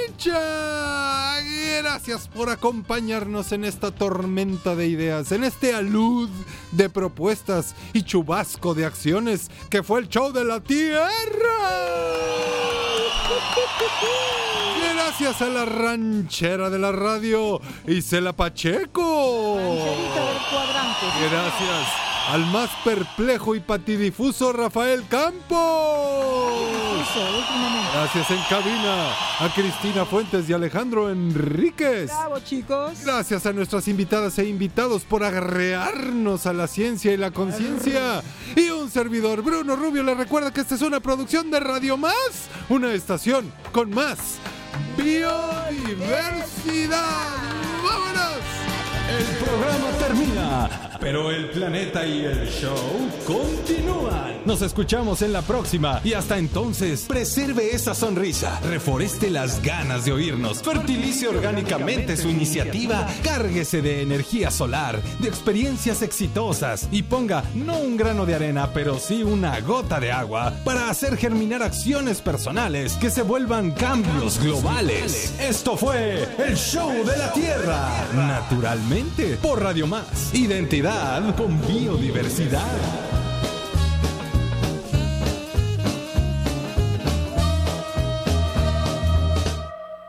dicha. 0.08 0.66
Gracias 1.82 2.28
por 2.28 2.50
acompañarnos 2.50 3.52
en 3.52 3.64
esta 3.64 3.90
tormenta 3.90 4.74
de 4.76 4.86
ideas, 4.86 5.32
en 5.32 5.44
este 5.44 5.74
alud 5.74 6.28
de 6.72 6.90
propuestas 6.90 7.74
y 7.92 8.02
chubasco 8.02 8.74
de 8.74 8.84
acciones 8.84 9.50
que 9.70 9.82
fue 9.82 10.00
el 10.00 10.08
show 10.08 10.32
de 10.32 10.44
la 10.44 10.60
tierra. 10.60 11.10
Gracias 14.94 15.40
a 15.42 15.48
la 15.48 15.64
ranchera 15.64 16.68
de 16.68 16.78
la 16.78 16.92
radio, 16.92 17.60
Isela 17.86 18.34
Pacheco. 18.34 19.56
Gracias 21.30 22.05
al 22.28 22.44
más 22.46 22.70
perplejo 22.84 23.54
y 23.54 23.60
patidifuso 23.60 24.52
Rafael 24.52 25.06
Campos. 25.08 25.56
Gracias 27.92 28.30
en 28.30 28.40
cabina 28.48 29.10
a 29.38 29.48
Cristina 29.54 30.04
Fuentes 30.04 30.48
y 30.48 30.52
Alejandro 30.52 31.10
Enríquez. 31.10 32.06
Bravo, 32.06 32.40
chicos. 32.40 32.92
Gracias 33.04 33.46
a 33.46 33.52
nuestras 33.52 33.88
invitadas 33.88 34.38
e 34.38 34.46
invitados 34.46 35.04
por 35.04 35.24
agregarnos 35.24 36.46
a 36.46 36.52
la 36.52 36.66
ciencia 36.66 37.12
y 37.12 37.16
la 37.16 37.30
conciencia. 37.30 38.22
Y 38.54 38.70
un 38.70 38.90
servidor, 38.90 39.42
Bruno 39.42 39.76
Rubio, 39.76 40.02
le 40.02 40.14
recuerda 40.14 40.52
que 40.52 40.60
esta 40.60 40.74
es 40.74 40.82
una 40.82 41.00
producción 41.00 41.50
de 41.50 41.60
Radio 41.60 41.96
Más, 41.96 42.48
una 42.68 42.92
estación 42.92 43.52
con 43.72 43.90
más 43.90 44.38
biodiversidad. 44.96 45.36
¡Vámonos! 47.82 48.40
El 49.08 49.24
programa 49.44 49.90
termina, 49.98 50.85
pero 51.00 51.30
el 51.30 51.50
planeta 51.50 52.06
y 52.06 52.24
el 52.24 52.48
show 52.48 52.74
continúan. 53.26 54.42
Nos 54.44 54.62
escuchamos 54.62 55.22
en 55.22 55.32
la 55.32 55.42
próxima 55.42 56.00
y 56.04 56.12
hasta 56.12 56.38
entonces, 56.38 57.04
preserve 57.08 57.74
esa 57.74 57.94
sonrisa, 57.94 58.60
reforeste 58.60 59.28
las 59.30 59.62
ganas 59.62 60.04
de 60.04 60.12
oírnos, 60.12 60.62
fertilice 60.62 61.26
orgánicamente 61.26 62.16
su 62.16 62.28
iniciativa, 62.28 63.06
cárguese 63.24 63.82
de 63.82 64.02
energía 64.02 64.50
solar, 64.50 65.02
de 65.18 65.28
experiencias 65.28 66.02
exitosas 66.02 66.88
y 66.92 67.02
ponga 67.02 67.42
no 67.54 67.78
un 67.78 67.96
grano 67.96 68.24
de 68.24 68.36
arena, 68.36 68.70
pero 68.72 68.98
sí 68.98 69.22
una 69.22 69.58
gota 69.60 69.98
de 69.98 70.12
agua 70.12 70.52
para 70.64 70.88
hacer 70.88 71.16
germinar 71.16 71.62
acciones 71.62 72.20
personales 72.20 72.92
que 72.94 73.10
se 73.10 73.22
vuelvan 73.22 73.72
cambios 73.72 74.38
globales. 74.40 75.34
Esto 75.40 75.76
fue 75.76 76.28
el 76.38 76.56
show 76.56 76.92
de 77.04 77.16
la 77.16 77.32
Tierra, 77.32 78.06
naturalmente 78.14 79.38
por 79.42 79.62
Radio 79.62 79.86
Más. 79.86 80.32
Identidad 80.32 80.85
con 81.36 81.60
biodiversidad. 81.66 83.25